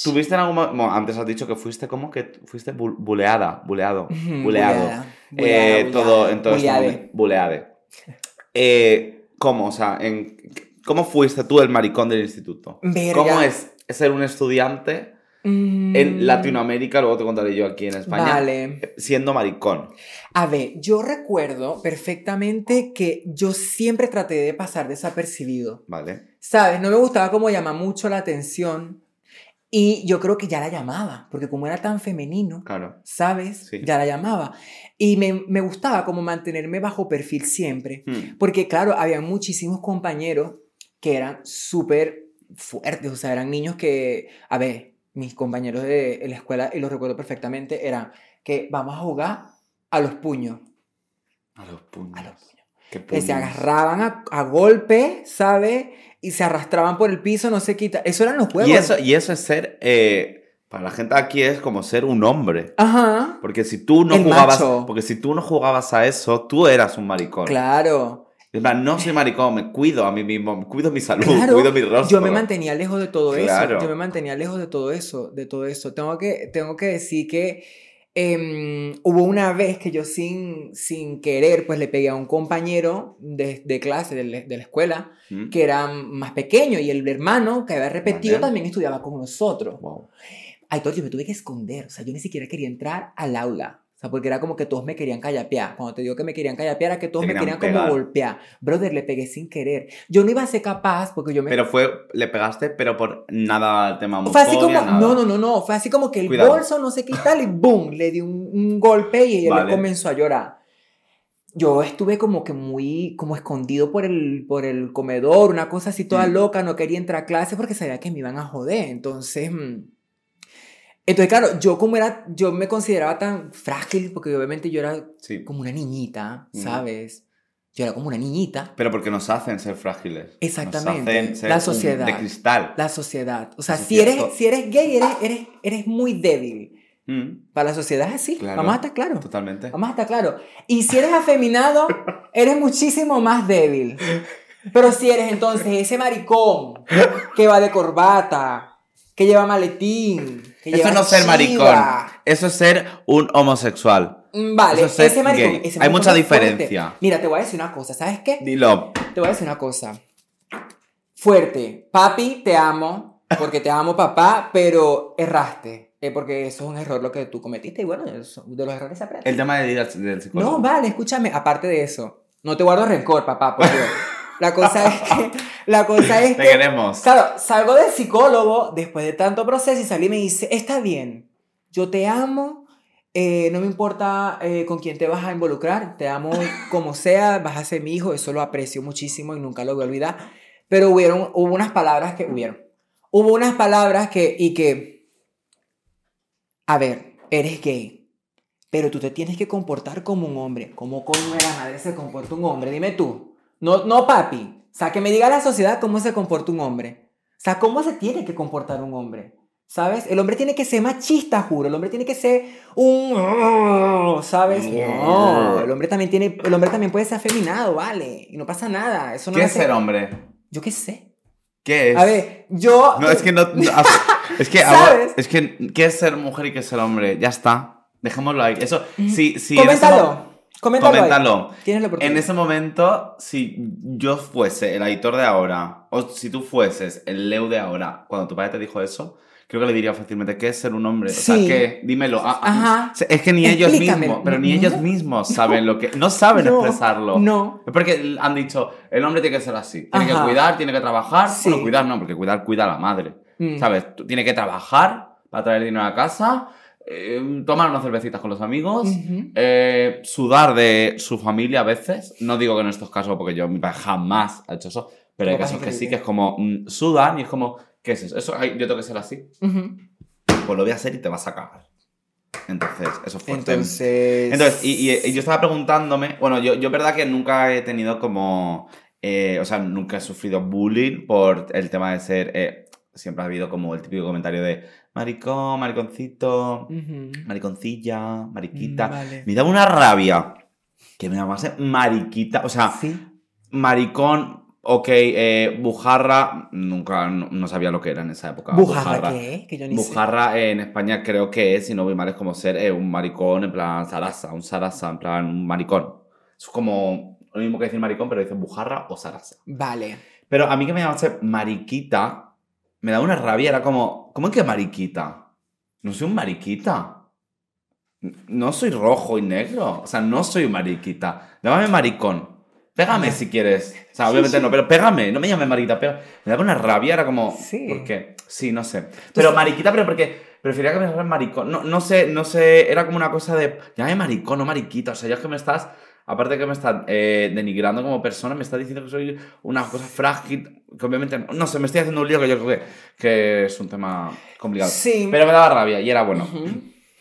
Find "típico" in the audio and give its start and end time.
283.81-284.05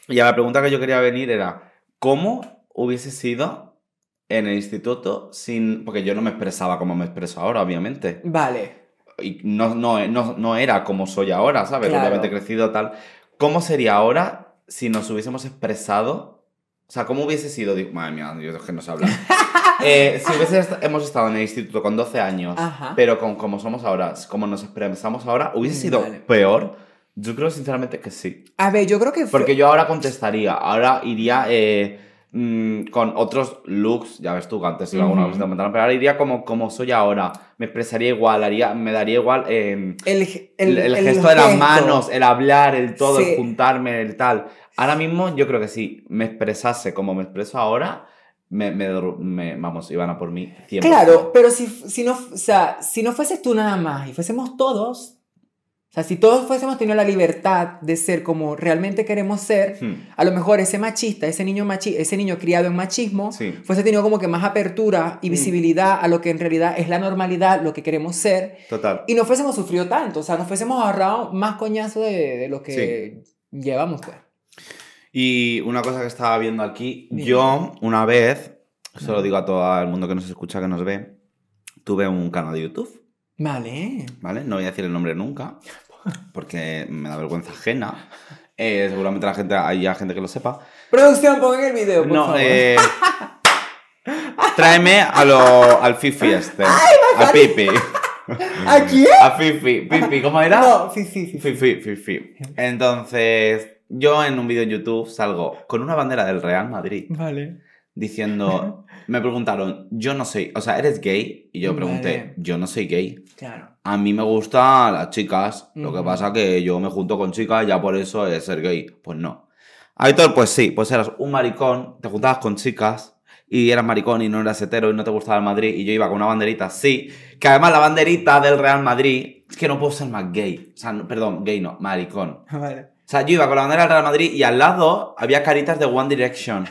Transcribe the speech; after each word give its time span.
Y 0.09 0.15
la 0.15 0.35
pregunta 0.35 0.63
que 0.63 0.71
yo 0.71 0.79
quería 0.79 1.01
venir 1.01 1.31
era, 1.31 1.73
¿cómo 1.99 2.67
hubiese 2.75 3.11
sido 3.11 3.81
en 4.29 4.47
el 4.47 4.57
instituto 4.57 5.31
sin... 5.33 5.87
Porque 5.87 6.05
yo 6.05 6.15
no 6.15 6.21
me 6.21 6.29
expresaba 6.29 6.79
como 6.79 6.95
me 6.95 7.07
expreso 7.07 7.41
ahora, 7.41 7.63
obviamente. 7.63 8.21
Vale. 8.25 8.89
Y 9.23 9.41
no, 9.43 9.75
no, 9.75 10.07
no, 10.07 10.35
no 10.37 10.57
era 10.57 10.85
como 10.85 11.07
soy 11.07 11.31
ahora, 11.31 11.65
¿sabes? 11.65 11.89
Claro. 11.89 12.03
Obviamente 12.03 12.27
he 12.27 12.31
crecido 12.31 12.73
tal. 12.73 12.93
¿Cómo 13.39 13.63
sería 13.63 13.95
ahora 13.95 14.57
si 14.67 14.91
nos 14.91 15.09
hubiésemos 15.09 15.47
expresado? 15.47 16.38
O 16.89 16.93
sea, 16.93 17.05
¿cómo 17.05 17.25
hubiese 17.25 17.51
sido? 17.51 17.75
Digo, 17.75 17.91
madre 17.93 18.13
mía, 18.13 18.35
es 18.41 18.63
que 18.63 18.73
no 18.73 18.81
sé 18.83 18.91
hablar. 18.91 19.11
Eh, 19.81 20.21
si 20.27 20.33
hubiese 20.37 20.59
est- 20.59 20.73
hemos 20.83 21.05
estado 21.05 21.29
en 21.29 21.37
el 21.37 21.43
instituto 21.43 21.81
con 21.85 21.97
12 21.97 22.19
años, 22.21 22.57
Ajá. 22.59 22.95
pero 22.97 23.17
con 23.21 23.37
como 23.37 23.61
somos 23.61 23.85
ahora, 23.85 24.13
como 24.29 24.49
nos 24.49 24.65
expresamos 24.65 25.25
ahora, 25.25 25.53
¿hubiese 25.55 25.77
Mm, 25.77 25.81
sido 25.83 26.01
vale. 26.01 26.19
peor? 26.19 26.77
Yo 27.15 27.37
creo 27.37 27.49
sinceramente 27.49 28.01
que 28.01 28.11
sí. 28.11 28.45
A 28.57 28.71
ver, 28.73 28.89
yo 28.89 28.99
creo 28.99 29.13
que. 29.13 29.27
Porque 29.27 29.55
yo 29.55 29.69
ahora 29.69 29.87
contestaría, 29.87 30.53
ahora 30.53 31.01
iría 31.05 31.45
eh, 31.49 32.01
mm, 32.33 32.87
con 32.91 33.13
otros 33.15 33.61
looks, 33.67 34.19
ya 34.19 34.35
ves 34.35 34.49
tú, 34.49 34.67
antes 34.67 34.93
iba 34.95 35.05
alguna 35.05 35.27
Ujú. 35.29 35.39
cosa 35.39 35.47
pero 35.49 35.81
ahora 35.83 35.93
iría 35.93 36.19
como, 36.19 36.45
como 36.45 36.71
soy 36.71 36.91
ahora, 36.91 37.31
me 37.59 37.67
expresaría 37.67 38.09
igual, 38.09 38.43
haría, 38.43 38.75
me 38.75 38.91
daría 38.91 39.15
igual 39.21 39.45
eh, 39.49 39.95
el, 40.07 40.23
el, 40.59 40.79
el, 40.79 40.97
el 40.97 41.05
gesto 41.05 41.29
de 41.29 41.37
las 41.37 41.57
manos, 41.57 42.09
el 42.11 42.25
hablar, 42.25 42.75
el 42.75 42.97
todo, 42.97 43.21
Sí. 43.21 43.31
el 43.31 43.37
juntarme, 43.37 44.01
el 44.01 44.17
tal. 44.17 44.47
Ahora 44.79 44.95
mismo 44.97 45.35
yo 45.37 45.47
creo 45.49 45.61
que 45.61 45.69
si 45.69 46.05
me 46.09 46.25
expresase 46.25 46.95
como 46.95 47.15
me 47.15 47.25
expreso 47.25 47.59
ahora, 47.59 48.07
me, 48.49 48.71
me, 48.71 48.89
me- 49.19 49.57
vamos, 49.57 49.91
iban 49.91 50.09
a 50.09 50.17
por 50.19 50.31
mí 50.31 50.55
100%. 50.71 50.81
Claro, 50.81 51.31
pero 51.35 51.51
si, 51.51 51.67
si, 51.67 52.05
no, 52.05 52.13
o 52.33 52.37
sea, 52.37 52.79
si 52.81 53.03
no 53.03 53.13
fueses 53.13 53.43
tú 53.43 53.55
nada 53.55 53.77
más 53.77 54.09
y 54.09 54.13
fuésemos 54.15 54.57
todos, 54.57 55.17
o 55.91 55.93
sea, 55.93 56.03
si 56.05 56.17
todos 56.17 56.47
fuésemos 56.47 56.79
tenido 56.79 56.95
la 56.95 57.03
libertad 57.05 57.81
de 57.81 57.97
ser 57.97 58.23
como 58.23 58.55
realmente 58.57 59.05
queremos 59.05 59.41
ser, 59.41 59.79
Hmm, 59.83 59.95
a 60.17 60.25
lo 60.25 60.31
mejor 60.33 60.61
ese 60.61 60.79
machista, 60.79 61.27
ese 61.27 61.45
niño, 61.45 61.65
machi 61.65 61.97
ese 61.97 62.17
niño 62.17 62.39
criado 62.39 62.67
en 62.69 62.77
machismo, 62.77 63.33
Sí. 63.33 63.53
fuese 63.65 63.83
tenido 63.83 64.03
como 64.03 64.19
que 64.21 64.29
más 64.29 64.45
apertura 64.45 65.19
y 65.23 65.29
Mm. 65.29 65.33
visibilidad 65.33 65.99
a 66.01 66.07
lo 66.07 66.21
que 66.21 66.31
en 66.31 66.39
realidad 66.39 66.75
es 66.79 66.89
la 66.89 66.99
normalidad, 67.01 67.63
lo 67.63 67.73
que 67.73 67.83
queremos 67.83 68.15
ser, 68.17 68.59
Total. 68.71 69.03
y 69.09 69.15
no 69.15 69.25
fuésemos 69.25 69.57
sufrido 69.57 69.89
tanto, 69.89 70.21
o 70.21 70.23
sea, 70.23 70.37
nos 70.37 70.47
fuésemos 70.47 70.81
ahorrado 70.83 71.33
más 71.33 71.57
coñazo 71.57 72.01
de, 72.01 72.37
de 72.39 72.49
lo 72.49 72.63
que 72.63 73.25
llevamos, 73.51 74.01
pues. 74.05 74.17
Y 75.13 75.61
una 75.63 75.83
cosa 75.83 76.01
que 76.01 76.07
estaba 76.07 76.37
viendo 76.39 76.63
aquí, 76.63 77.09
yo 77.11 77.73
una 77.81 78.05
vez, 78.05 78.53
se 78.97 79.07
lo 79.11 79.23
digo 79.23 79.37
a 79.37 79.45
todo 79.45 79.81
el 79.81 79.89
mundo 79.89 80.07
que 80.09 80.15
nos 80.15 80.27
escucha, 80.29 80.61
que 80.61 80.69
nos 80.69 80.85
ve, 80.85 81.17
tuve 81.85 82.07
un 82.09 82.31
canal 82.31 82.53
de 82.55 82.63
YouTube, 82.63 83.03
Vale. 83.39 84.05
¿vale? 84.21 84.43
No 84.45 84.57
voy 84.57 84.65
a 84.65 84.71
decir 84.71 84.85
el 84.85 84.93
nombre 84.93 85.15
nunca, 85.15 85.59
porque 86.33 86.87
me 86.91 87.09
da 87.09 87.17
vergüenza 87.17 87.53
ajena. 87.53 88.09
Eh, 88.57 88.89
seguramente 88.91 89.25
la 89.27 89.35
gente, 89.35 89.55
hay 89.55 89.83
ya 89.83 89.95
gente 89.95 90.15
que 90.15 90.21
lo 90.21 90.27
sepa. 90.29 90.59
Producción, 90.91 91.39
pongan 91.39 91.65
el 91.65 91.73
video, 91.75 92.03
por 92.03 92.13
No, 92.13 92.25
favor. 92.27 92.41
eh, 92.43 92.77
tráeme 94.57 95.01
a 95.01 95.25
lo, 95.25 95.83
al 95.83 95.95
Fifi 95.97 96.27
este. 96.33 96.65
a 96.65 97.33
Pipi. 97.33 97.69
¿A 98.67 98.81
quién? 98.85 99.07
A 99.23 99.31
Fifi. 99.33 99.83
Pipi, 99.83 100.21
¿cómo 100.23 100.41
era? 100.43 100.61
No, 100.61 100.91
sí. 100.93 101.05
Fifi, 101.05 101.77
Fifi. 101.77 102.35
Entonces, 102.57 103.69
yo 103.89 104.25
en 104.25 104.39
un 104.39 104.47
vídeo 104.49 104.63
en 104.63 104.71
YouTube 104.71 105.09
salgo 105.09 105.57
con 105.67 105.83
una 105.83 105.95
bandera 105.95 106.25
del 106.25 106.43
Real 106.43 106.69
Madrid 106.69 107.07
Vale. 107.11 107.61
diciendo, 107.95 108.85
me 109.07 109.21
preguntaron, 109.21 109.89
yo 109.91 110.15
no 110.15 110.25
soy, 110.25 110.53
o 110.55 110.61
sea, 110.61 110.79
¿eres 110.79 111.01
gay? 111.01 111.51
Y 111.53 111.61
yo 111.61 111.75
pregunté, 111.75 112.35
yo 112.37 112.59
no 112.59 112.67
soy 112.67 112.87
gay. 112.87 113.25
Claro. 113.37 113.71
A 113.85 113.97
mí 113.97 114.13
me 114.13 114.23
gustan 114.23 114.93
las 114.95 115.11
chicas, 115.11 115.71
lo 115.75 115.93
que 115.93 116.03
pasa 116.03 116.33
que 116.33 116.63
yo 116.63 116.79
me 116.81 116.89
junto 116.89 117.17
con 117.19 117.33
chicas 117.33 117.67
ya 117.67 117.81
por 117.81 117.97
eso 117.97 118.27
es 118.27 118.45
ser 118.45 118.61
gay. 118.61 118.87
Pues 119.03 119.17
no. 119.19 119.49
Aitor, 119.97 120.35
pues 120.35 120.51
sí, 120.51 120.71
pues 120.71 120.91
eras 120.93 121.11
un 121.19 121.31
maricón, 121.31 121.97
te 122.01 122.09
juntabas 122.09 122.39
con 122.39 122.55
chicas 122.57 123.17
y 123.49 123.71
eras 123.71 123.85
maricón 123.85 124.23
y 124.23 124.29
no 124.29 124.41
eras 124.41 124.61
hetero 124.63 124.91
y 124.91 124.95
no 124.95 125.03
te 125.03 125.11
gustaba 125.11 125.39
el 125.39 125.45
Madrid 125.45 125.75
y 125.75 125.85
yo 125.85 125.93
iba 125.93 126.07
con 126.07 126.17
una 126.17 126.27
banderita 126.27 126.67
así, 126.67 127.09
que 127.41 127.49
además 127.49 127.73
la 127.73 127.79
banderita 127.81 128.41
del 128.41 128.59
Real 128.59 128.83
Madrid, 128.83 129.43
es 129.51 129.57
que 129.57 129.67
no 129.67 129.79
puedo 129.79 129.91
ser 129.91 130.09
más 130.09 130.31
gay. 130.33 130.73
O 130.75 130.77
sea, 130.77 130.93
no- 130.93 131.09
perdón, 131.09 131.43
gay 131.45 131.61
no, 131.61 131.79
maricón. 131.81 132.45
Vale. 132.53 132.91
O 133.09 133.11
sea, 133.11 133.23
yo 133.23 133.33
iba 133.35 133.47
con 133.47 133.57
la 133.57 133.63
bandera 133.63 133.85
del 133.85 133.91
Real 133.91 134.05
Madrid 134.05 134.33
y 134.35 134.43
al 134.43 134.59
lado 134.59 135.15
había 135.17 135.43
caritas 135.43 135.79
de 135.79 135.87
One 135.87 136.11
Direction. 136.15 136.69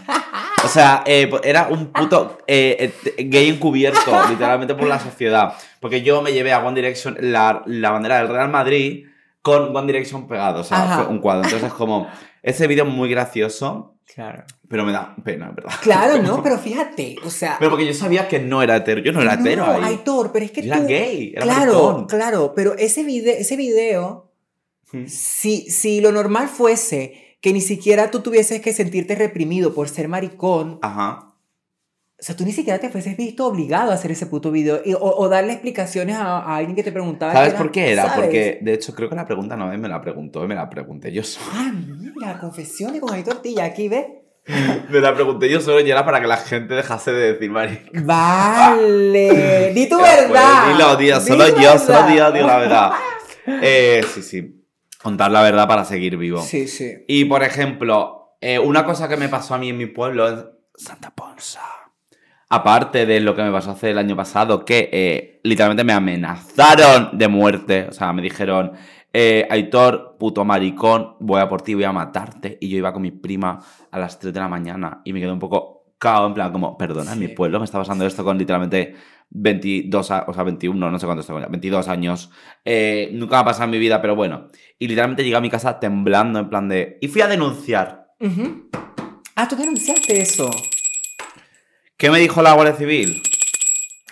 O 0.63 0.67
sea, 0.67 1.02
eh, 1.08 1.26
pues 1.28 1.41
era 1.43 1.67
un 1.67 1.88
puto 1.91 2.38
eh, 2.45 2.93
eh, 3.17 3.23
gay 3.26 3.50
encubierto, 3.50 4.12
literalmente 4.30 4.76
por 4.76 4.88
la 4.88 5.00
sociedad. 5.00 5.56
Porque 5.80 6.04
yo 6.04 6.21
me 6.21 6.34
llevé 6.34 6.54
a 6.54 6.60
One 6.60 6.76
Direction 6.80 7.17
la, 7.19 7.63
la 7.65 7.89
bandera 7.89 8.17
del 8.19 8.28
Real 8.28 8.50
Madrid 8.50 9.08
con 9.41 9.76
One 9.76 9.88
Direction 9.88 10.28
pegado. 10.28 10.62
O 10.62 10.63
sea, 10.63 10.84
Ajá. 10.84 10.95
fue 10.97 11.08
un 11.08 11.19
cuadro. 11.21 11.43
Entonces, 11.45 11.73
como, 11.73 12.08
ese 12.43 12.67
vídeo 12.67 12.84
es 12.84 12.89
muy 12.91 13.10
gracioso, 13.10 13.95
Claro. 14.13 14.43
pero 14.69 14.86
me 14.86 14.91
da 14.91 15.15
pena, 15.23 15.47
en 15.47 15.56
verdad. 15.56 15.73
Claro, 15.82 16.17
no, 16.21 16.43
pero 16.43 16.60
fíjate, 16.60 17.15
o 17.26 17.32
sea. 17.32 17.56
Pero 17.58 17.71
porque 17.71 17.88
yo 17.88 17.95
sabía 17.95 18.28
que 18.28 18.38
no 18.39 18.62
era 18.62 18.76
hetero. 18.76 19.02
Yo 19.02 19.12
no 19.12 19.23
era 19.23 19.34
hetero 19.34 19.65
no, 19.65 19.71
ahí. 19.71 19.82
Aitor, 19.86 20.32
pero 20.32 20.45
es 20.45 20.52
que 20.52 20.62
Yo 20.62 20.67
era 20.73 20.82
tú. 20.84 20.88
gay, 20.88 21.34
era 21.36 21.41
claro, 21.45 21.73
maricón. 21.73 22.06
claro, 22.06 22.54
pero 22.56 22.76
ese 22.78 23.04
video, 23.04 23.34
ese 23.36 23.56
video, 23.56 24.27
Si, 25.08 25.69
si 25.69 26.02
lo 26.02 26.12
normal 26.12 26.47
fuese 26.47 27.38
que 27.41 27.54
ni 27.54 27.62
siquiera 27.62 28.10
tú 28.12 28.21
tuvieses 28.21 28.62
que 28.62 28.73
sentirte 28.73 29.15
reprimido 29.15 29.73
por 29.73 29.89
ser 29.89 30.08
maricón, 30.08 30.80
Ajá. 30.82 31.34
o 32.19 32.23
sea, 32.23 32.36
tú 32.36 32.45
ni 32.45 32.52
siquiera 32.52 32.80
te 32.80 32.89
fueses 32.89 33.15
visto 33.15 33.45
obligado 33.45 33.91
a 33.91 33.93
hacer 33.95 34.12
ese 34.12 34.26
puto 34.26 34.50
video 34.52 34.82
y- 34.84 34.93
o, 34.93 35.00
o 35.00 35.30
darle 35.30 35.52
explicaciones 35.54 36.15
a, 36.15 36.39
a 36.39 36.56
alguien 36.56 36.76
que 36.76 36.84
te 36.84 36.91
preguntaba. 36.91 37.34
¿Sabes 37.34 37.50
era, 37.50 37.58
por 37.60 37.71
qué 37.71 37.91
era? 37.91 38.04
¿sabes? 38.04 38.19
Porque, 38.19 38.60
de 38.62 38.73
hecho, 38.73 38.95
creo 38.95 39.10
que 39.10 39.15
la 39.15 39.26
pregunta 39.28 39.56
no 39.56 39.67
me 39.78 39.88
la 39.89 40.02
preguntó, 40.02 40.47
me 40.47 40.56
la 40.56 40.69
pregunté 40.69 41.12
yo 41.12 41.21
solo. 41.23 41.45
Ah, 41.54 41.71
mira, 42.15 42.39
confesiones 42.39 43.00
con 43.02 43.13
Aitor 43.13 43.36
Tortilla, 43.36 43.65
aquí 43.65 43.88
ves. 43.89 44.06
Me 44.89 45.02
la 45.02 45.13
pregunté 45.13 45.50
yo 45.50 45.60
solo 45.60 45.82
y 45.82 45.91
era 45.91 46.06
para 46.06 46.21
que 46.21 46.28
la 46.28 46.38
gente 46.38 46.73
dejase 46.73 47.12
de 47.12 47.34
decir 47.34 47.52
maricón. 47.52 48.06
Vale, 48.08 49.71
di 49.76 49.89
tu 49.89 49.97
Ya, 50.00 50.04
pues, 50.06 50.28
verdad. 50.30 50.97
dilo, 50.97 51.19
Di 51.19 51.26
solo 51.28 51.54
tu 51.54 51.62
yo, 51.62 51.78
solo 51.78 52.00
verdad. 52.00 52.15
yo 52.15 52.32
digo 52.32 52.47
la 52.47 52.58
verdad. 52.58 52.91
Eh, 53.62 54.02
sí, 54.13 54.21
sí. 54.23 54.57
Contar 55.02 55.32
la 55.32 55.42
verdad 55.42 55.68
para 55.68 55.86
seguir 55.86 56.18
vivo. 56.18 56.42
Sí, 56.42 56.68
sí. 56.68 57.06
Y 57.08 57.26
por 57.26 57.44
ejemplo, 57.44 58.36
eh, 58.42 58.60
una 58.60 58.86
cosa 58.86 59.08
que 59.08 59.18
me 59.18 59.30
pasó 59.30 59.56
a 59.56 59.58
mí 59.58 59.70
en 59.70 59.78
mi 59.78 59.86
pueblo 59.86 60.28
es 60.28 60.46
Santa 60.76 61.12
Ponsa. 61.12 61.62
Aparte 62.50 63.06
de 63.06 63.20
lo 63.20 63.36
que 63.36 63.44
me 63.44 63.52
pasó 63.52 63.72
hace 63.72 63.92
el 63.92 63.98
año 63.98 64.16
pasado, 64.16 64.64
que 64.64 64.90
eh, 64.92 65.42
literalmente 65.44 65.84
me 65.84 65.94
amenazaron 65.94 67.18
de 67.18 67.28
muerte. 67.28 67.88
O 67.90 67.92
sea, 67.92 68.14
me 68.14 68.22
dijeron, 68.22 68.72
eh, 69.12 69.48
Aitor, 69.50 70.16
puto 70.18 70.46
maricón, 70.46 71.16
voy 71.20 71.42
a 71.42 71.50
por 71.50 71.62
ti, 71.62 71.74
voy 71.74 71.84
a 71.84 71.92
matarte. 71.92 72.58
Y 72.62 72.70
yo 72.70 72.78
iba 72.78 72.94
con 72.94 73.02
mi 73.02 73.12
prima 73.12 73.60
a 73.92 74.00
las 74.00 74.18
3 74.20 74.34
de 74.34 74.40
la 74.40 74.48
mañana 74.48 75.02
y 75.04 75.14
me 75.14 75.20
quedé 75.20 75.32
un 75.32 75.40
poco 75.40 75.77
cao, 75.98 76.28
en 76.28 76.34
plan, 76.34 76.52
como, 76.52 76.78
perdona, 76.78 77.14
en 77.14 77.20
mi 77.20 77.28
pueblo 77.30 77.60
me 77.60 77.66
está 77.66 77.78
pasando 77.80 78.06
esto 78.06 78.24
con 78.24 78.38
literalmente 78.38 78.96
22, 79.30 80.12
a- 80.12 80.26
o 80.28 80.34
sea, 80.34 80.44
21, 80.44 80.92
no 80.92 81.00
sé 81.00 81.06
cuánto 81.06 81.22
estoy, 81.22 81.42
22 81.50 81.88
años. 81.88 82.30
Eh, 82.64 83.10
nunca 83.14 83.36
me 83.38 83.42
ha 83.42 83.46
pasado 83.46 83.66
en 83.66 83.72
mi 83.72 83.80
vida, 83.80 84.02
pero 84.02 84.16
bueno. 84.16 84.48
Y 84.80 84.88
literalmente 84.88 85.24
llegué 85.24 85.36
a 85.36 85.42
mi 85.42 85.50
casa 85.50 85.80
temblando, 85.80 86.40
en 86.40 86.50
plan 86.50 86.70
de... 86.70 86.98
Y 87.02 87.08
fui 87.08 87.22
a 87.22 87.28
denunciar. 87.28 88.14
Ujú. 88.20 88.70
Ah, 89.36 89.48
tú 89.48 89.56
denunciaste 89.56 90.22
eso. 90.22 90.50
¿Qué 91.98 92.10
me 92.12 92.20
dijo 92.20 92.42
la 92.42 92.54
Guardia 92.54 92.76
Civil? 92.76 93.22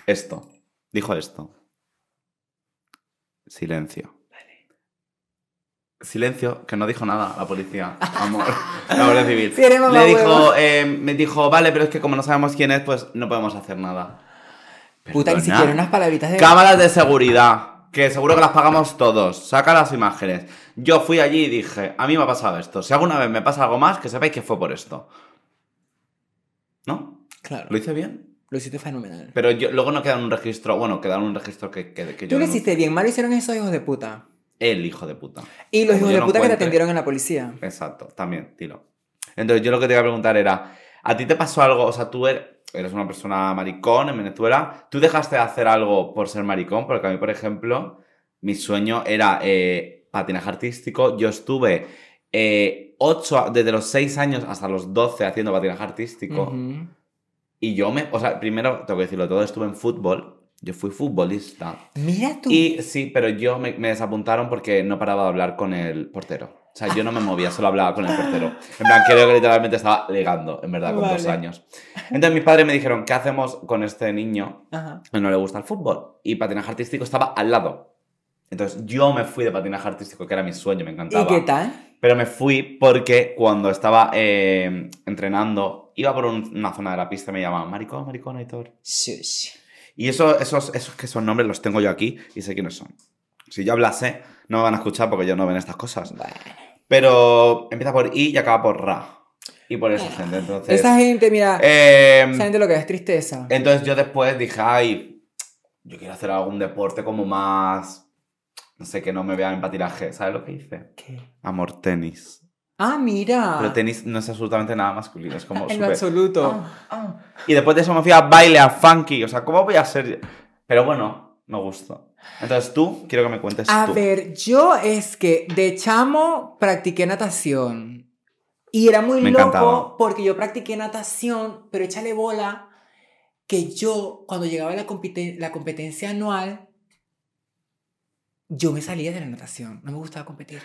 Esto. 0.07 0.49
Dijo 0.91 1.13
esto. 1.15 1.51
Silencio. 3.47 4.14
Silencio, 6.05 6.65
que 6.65 6.77
no 6.77 6.85
dijo 6.87 7.05
nada 7.05 7.35
la 7.37 7.45
policía. 7.47 7.97
Amor. 8.19 8.43
La 8.89 9.03
Guardia 9.05 9.25
Civil. 9.25 9.53
Sí, 9.55 9.61
Le 9.61 10.05
dijo, 10.05 10.53
eh, 10.55 10.85
me 10.85 11.13
dijo, 11.15 11.49
vale, 11.49 11.71
pero 11.71 11.85
es 11.85 11.89
que 11.89 11.99
como 11.99 12.15
no 12.15 12.23
sabemos 12.23 12.55
quién 12.55 12.71
es, 12.71 12.81
pues 12.81 13.07
no 13.13 13.27
podemos 13.27 13.55
hacer 13.55 13.77
nada. 13.77 14.21
Puta, 15.11 15.33
ni 15.33 15.41
siquiera 15.41 15.71
unas 15.71 15.89
palabritas 15.89 16.31
de. 16.31 16.37
Cámaras 16.37 16.77
de 16.77 16.89
seguridad, 16.89 17.89
que 17.91 18.09
seguro 18.09 18.35
que 18.35 18.41
las 18.41 18.49
pagamos 18.51 18.97
todos. 18.97 19.47
Saca 19.47 19.73
las 19.73 19.91
imágenes. 19.93 20.45
Yo 20.75 21.01
fui 21.01 21.19
allí 21.19 21.45
y 21.45 21.49
dije, 21.49 21.93
a 21.97 22.07
mí 22.07 22.17
me 22.17 22.23
ha 22.23 22.27
pasado 22.27 22.57
esto. 22.59 22.81
Si 22.83 22.93
alguna 22.93 23.19
vez 23.19 23.29
me 23.29 23.41
pasa 23.41 23.63
algo 23.63 23.77
más, 23.77 23.99
que 23.99 24.09
sepáis 24.09 24.31
que 24.31 24.41
fue 24.41 24.57
por 24.59 24.71
esto. 24.71 25.07
¿No? 26.87 27.25
Claro. 27.41 27.67
¿Lo 27.69 27.77
hice 27.77 27.93
bien? 27.93 28.35
Lo 28.49 28.57
hiciste 28.57 28.79
fenomenal. 28.79 29.31
Pero 29.33 29.51
yo, 29.51 29.71
luego 29.71 29.91
no 29.91 30.01
queda 30.03 30.13
en 30.17 30.23
un 30.23 30.31
registro, 30.31 30.77
bueno, 30.77 31.01
queda 31.01 31.15
en 31.15 31.21
un 31.23 31.35
registro 31.35 31.71
que, 31.71 31.93
que, 31.93 32.15
que 32.15 32.27
yo 32.27 32.35
Tú 32.35 32.39
lo 32.39 32.45
no- 32.45 32.51
hiciste 32.51 32.75
bien, 32.75 32.93
mal 32.93 33.07
hicieron 33.07 33.33
esos 33.33 33.55
hijos 33.55 33.71
de 33.71 33.79
puta. 33.81 34.25
El 34.59 34.85
hijo 34.85 35.05
de 35.05 35.15
puta. 35.15 35.43
Y 35.71 35.85
los 35.85 35.97
hijos 35.97 36.09
de 36.09 36.19
no 36.19 36.25
puta 36.27 36.39
que 36.39 36.47
te 36.47 36.53
atendieron 36.55 36.89
en 36.89 36.95
la 36.95 37.03
policía. 37.03 37.53
Exacto, 37.61 38.07
también, 38.15 38.55
tiro. 38.57 38.83
Entonces 39.35 39.65
yo 39.65 39.71
lo 39.71 39.79
que 39.79 39.87
te 39.87 39.93
iba 39.93 39.99
a 39.99 40.03
preguntar 40.03 40.37
era, 40.37 40.77
¿a 41.03 41.17
ti 41.17 41.25
te 41.25 41.35
pasó 41.35 41.61
algo? 41.61 41.83
O 41.85 41.91
sea, 41.91 42.09
tú 42.09 42.25
er- 42.27 42.61
eres 42.73 42.93
una 42.93 43.05
persona 43.05 43.53
maricón 43.53 44.09
en 44.09 44.17
Venezuela, 44.17 44.87
¿tú 44.89 44.99
dejaste 44.99 45.35
de 45.35 45.41
hacer 45.41 45.67
algo 45.67 46.13
por 46.13 46.29
ser 46.29 46.43
maricón? 46.43 46.87
Porque 46.87 47.07
a 47.07 47.09
mí, 47.09 47.17
por 47.17 47.29
ejemplo, 47.29 47.99
mi 48.41 48.55
sueño 48.55 49.03
era 49.05 49.39
eh, 49.43 50.07
patinaje 50.11 50.47
artístico. 50.49 51.17
Yo 51.17 51.27
estuve 51.29 51.87
eh, 52.31 52.95
ocho, 52.97 53.49
desde 53.51 53.71
los 53.73 53.85
6 53.87 54.17
años 54.17 54.45
hasta 54.47 54.67
los 54.69 54.93
12 54.93 55.25
haciendo 55.25 55.51
patinaje 55.51 55.83
artístico. 55.83 56.51
Y 57.59 57.73
yo 57.75 57.91
me, 57.91 58.07
o 58.11 58.19
sea, 58.19 58.39
primero, 58.39 58.83
tengo 58.85 58.97
que 58.99 59.05
decirlo 59.05 59.27
todo, 59.27 59.41
estuve 59.43 59.65
en 59.65 59.75
fútbol. 59.75 60.34
Yo 60.65 60.73
fui 60.73 60.89
futbolista. 60.89 61.77
Mira 61.93 62.39
tú. 62.41 62.49
Y 62.51 62.81
sí, 62.81 63.11
pero 63.13 63.29
yo 63.29 63.59
me, 63.59 63.73
me 63.73 63.89
desapuntaron 63.89 64.49
porque 64.49 64.81
no 64.83 64.97
paraba 64.97 65.21
de 65.23 65.29
hablar 65.29 65.55
con 65.55 65.75
el 65.75 66.07
portero. 66.09 66.65
O 66.73 66.77
sea, 66.77 66.93
yo 66.95 67.03
no 67.03 67.11
me 67.11 67.19
movía, 67.21 67.51
solo 67.51 67.67
hablaba 67.67 67.93
con 67.93 68.05
el 68.07 68.15
portero. 68.15 68.47
En 68.79 68.85
plan, 68.87 69.03
creo 69.05 69.27
que 69.27 69.33
literalmente 69.35 69.77
estaba 69.77 70.07
legando, 70.09 70.59
en 70.63 70.71
verdad, 70.71 70.95
con 70.95 71.03
dos 71.07 71.23
Vale. 71.23 71.29
años. 71.37 71.63
Entonces 72.09 72.33
mis 72.33 72.43
padres 72.43 72.65
me 72.65 72.73
dijeron, 72.73 73.05
¿qué 73.05 73.13
hacemos 73.13 73.57
con 73.67 73.83
este 73.83 74.11
niño 74.11 74.65
Ajá. 74.71 75.03
no 75.13 75.29
le 75.29 75.35
gusta 75.37 75.59
el 75.59 75.63
fútbol? 75.65 76.15
Y 76.23 76.35
patinaje 76.35 76.71
artístico 76.71 77.03
estaba 77.03 77.27
al 77.37 77.51
lado. 77.51 77.95
Entonces 78.49 78.81
yo 78.85 79.13
me 79.13 79.23
fui 79.23 79.43
de 79.45 79.51
patinaje 79.51 79.87
artístico, 79.87 80.25
que 80.25 80.33
era 80.33 80.41
mi 80.43 80.51
sueño, 80.51 80.83
me 80.83 80.91
encantaba. 80.91 81.23
¿Y 81.23 81.27
qué 81.27 81.41
tal? 81.41 81.71
Pero 82.01 82.15
me 82.15 82.25
fui 82.25 82.63
porque 82.79 83.35
cuando 83.37 83.69
estaba 83.69 84.09
eh, 84.13 84.89
entrenando, 85.05 85.93
iba 85.95 86.13
por 86.13 86.25
un- 86.25 86.51
una 86.57 86.73
zona 86.73 86.91
de 86.91 86.97
la 86.97 87.07
pista 87.07 87.29
y 87.31 87.35
me 87.35 87.41
llamaban, 87.41 87.69
maricón, 87.69 88.05
maricón, 88.05 88.35
Aitor. 88.37 88.71
Shush. 88.83 89.49
Y 89.95 90.09
eso, 90.09 90.39
esos, 90.39 90.73
esos 90.75 90.95
que 90.95 91.07
son 91.07 91.25
nombres 91.25 91.47
los 91.47 91.61
tengo 91.61 91.79
yo 91.81 91.89
aquí 91.89 92.17
y 92.35 92.41
sé 92.41 92.53
quiénes 92.53 92.75
son. 92.75 92.95
Si 93.49 93.63
yo 93.63 93.73
hablase, 93.73 94.21
no 94.47 94.57
me 94.57 94.63
van 94.63 94.73
a 94.73 94.77
escuchar 94.77 95.09
porque 95.09 95.25
ellos 95.25 95.37
no 95.37 95.47
ven 95.47 95.57
estas 95.57 95.75
cosas. 95.75 96.13
Bueno. 96.15 96.33
Pero 96.87 97.67
empieza 97.71 97.93
por 97.93 98.15
I 98.15 98.29
y 98.29 98.37
acaba 98.37 98.61
por 98.61 98.83
Ra. 98.83 99.19
Y 99.67 99.77
por 99.77 99.91
esa 99.91 100.09
gente, 100.11 100.37
entonces... 100.37 100.79
Esa 100.79 100.95
gente, 100.97 101.31
mira, 101.31 101.59
eh, 101.61 102.27
esa 102.29 102.43
gente 102.43 102.59
lo 102.59 102.67
que 102.67 102.75
es 102.75 102.85
tristeza. 102.85 103.47
entonces 103.49 103.85
yo 103.87 103.95
después 103.95 104.37
dije, 104.37 104.61
ay, 104.61 105.23
yo 105.83 105.97
quiero 105.97 106.13
hacer 106.13 106.29
algún 106.29 106.59
deporte 106.59 107.03
como 107.03 107.25
más... 107.25 108.03
No 108.77 108.85
sé, 108.85 109.01
que 109.01 109.13
no 109.13 109.23
me 109.23 109.37
vean 109.37 109.53
en 109.53 109.61
patinaje. 109.61 110.11
¿Sabes 110.11 110.33
lo 110.33 110.43
que 110.43 110.51
hice? 110.51 110.91
¿Qué? 110.97 111.17
Amor, 111.41 111.81
tenis. 111.81 112.44
Ah, 112.77 112.97
mira. 112.97 113.55
Pero 113.59 113.71
tenis 113.73 114.05
no 114.05 114.19
es 114.19 114.27
absolutamente 114.29 114.75
nada 114.75 114.93
masculino, 114.93 115.35
es 115.37 115.45
como 115.45 115.61
en 115.69 115.69
lo 115.69 115.73
súper... 115.73 115.91
absoluto. 115.91 116.51
Ah, 116.53 116.87
ah. 116.89 117.15
Y 117.47 117.53
después 117.53 117.75
de 117.75 117.81
eso 117.83 117.93
me 117.93 118.01
fui 118.01 118.11
a 118.11 118.21
baile, 118.21 118.59
a 118.59 118.69
funky. 118.69 119.23
O 119.23 119.27
sea, 119.27 119.43
¿cómo 119.45 119.63
voy 119.63 119.75
a 119.75 119.85
ser...? 119.85 120.19
Pero 120.67 120.83
bueno, 120.83 121.39
me 121.47 121.57
gustó. 121.59 122.13
Entonces 122.41 122.73
tú, 122.73 123.05
quiero 123.07 123.23
que 123.23 123.29
me 123.29 123.39
cuentes 123.39 123.69
A 123.69 123.85
tú. 123.85 123.93
ver, 123.93 124.33
yo 124.33 124.75
es 124.75 125.15
que 125.15 125.47
de 125.55 125.75
chamo 125.75 126.57
practiqué 126.59 127.05
natación. 127.05 128.11
Y 128.71 128.89
era 128.89 129.01
muy 129.01 129.21
Me 129.21 129.31
loco 129.31 129.41
encantaba. 129.43 129.97
porque 129.97 130.23
yo 130.23 130.35
practiqué 130.35 130.75
natación, 130.75 131.69
pero 131.71 131.85
échale 131.85 132.11
bola 132.13 132.69
que 133.47 133.71
yo, 133.73 134.25
cuando 134.27 134.47
llegaba 134.47 134.73
la, 134.75 134.85
compite- 134.87 135.37
la 135.39 135.51
competencia 135.51 136.09
anual, 136.09 136.67
yo 138.49 138.71
me 138.73 138.81
salía 138.81 139.11
de 139.13 139.19
la 139.21 139.27
natación. 139.27 139.79
No 139.83 139.91
me 139.91 139.97
gustaba 139.97 140.25
competir. 140.25 140.61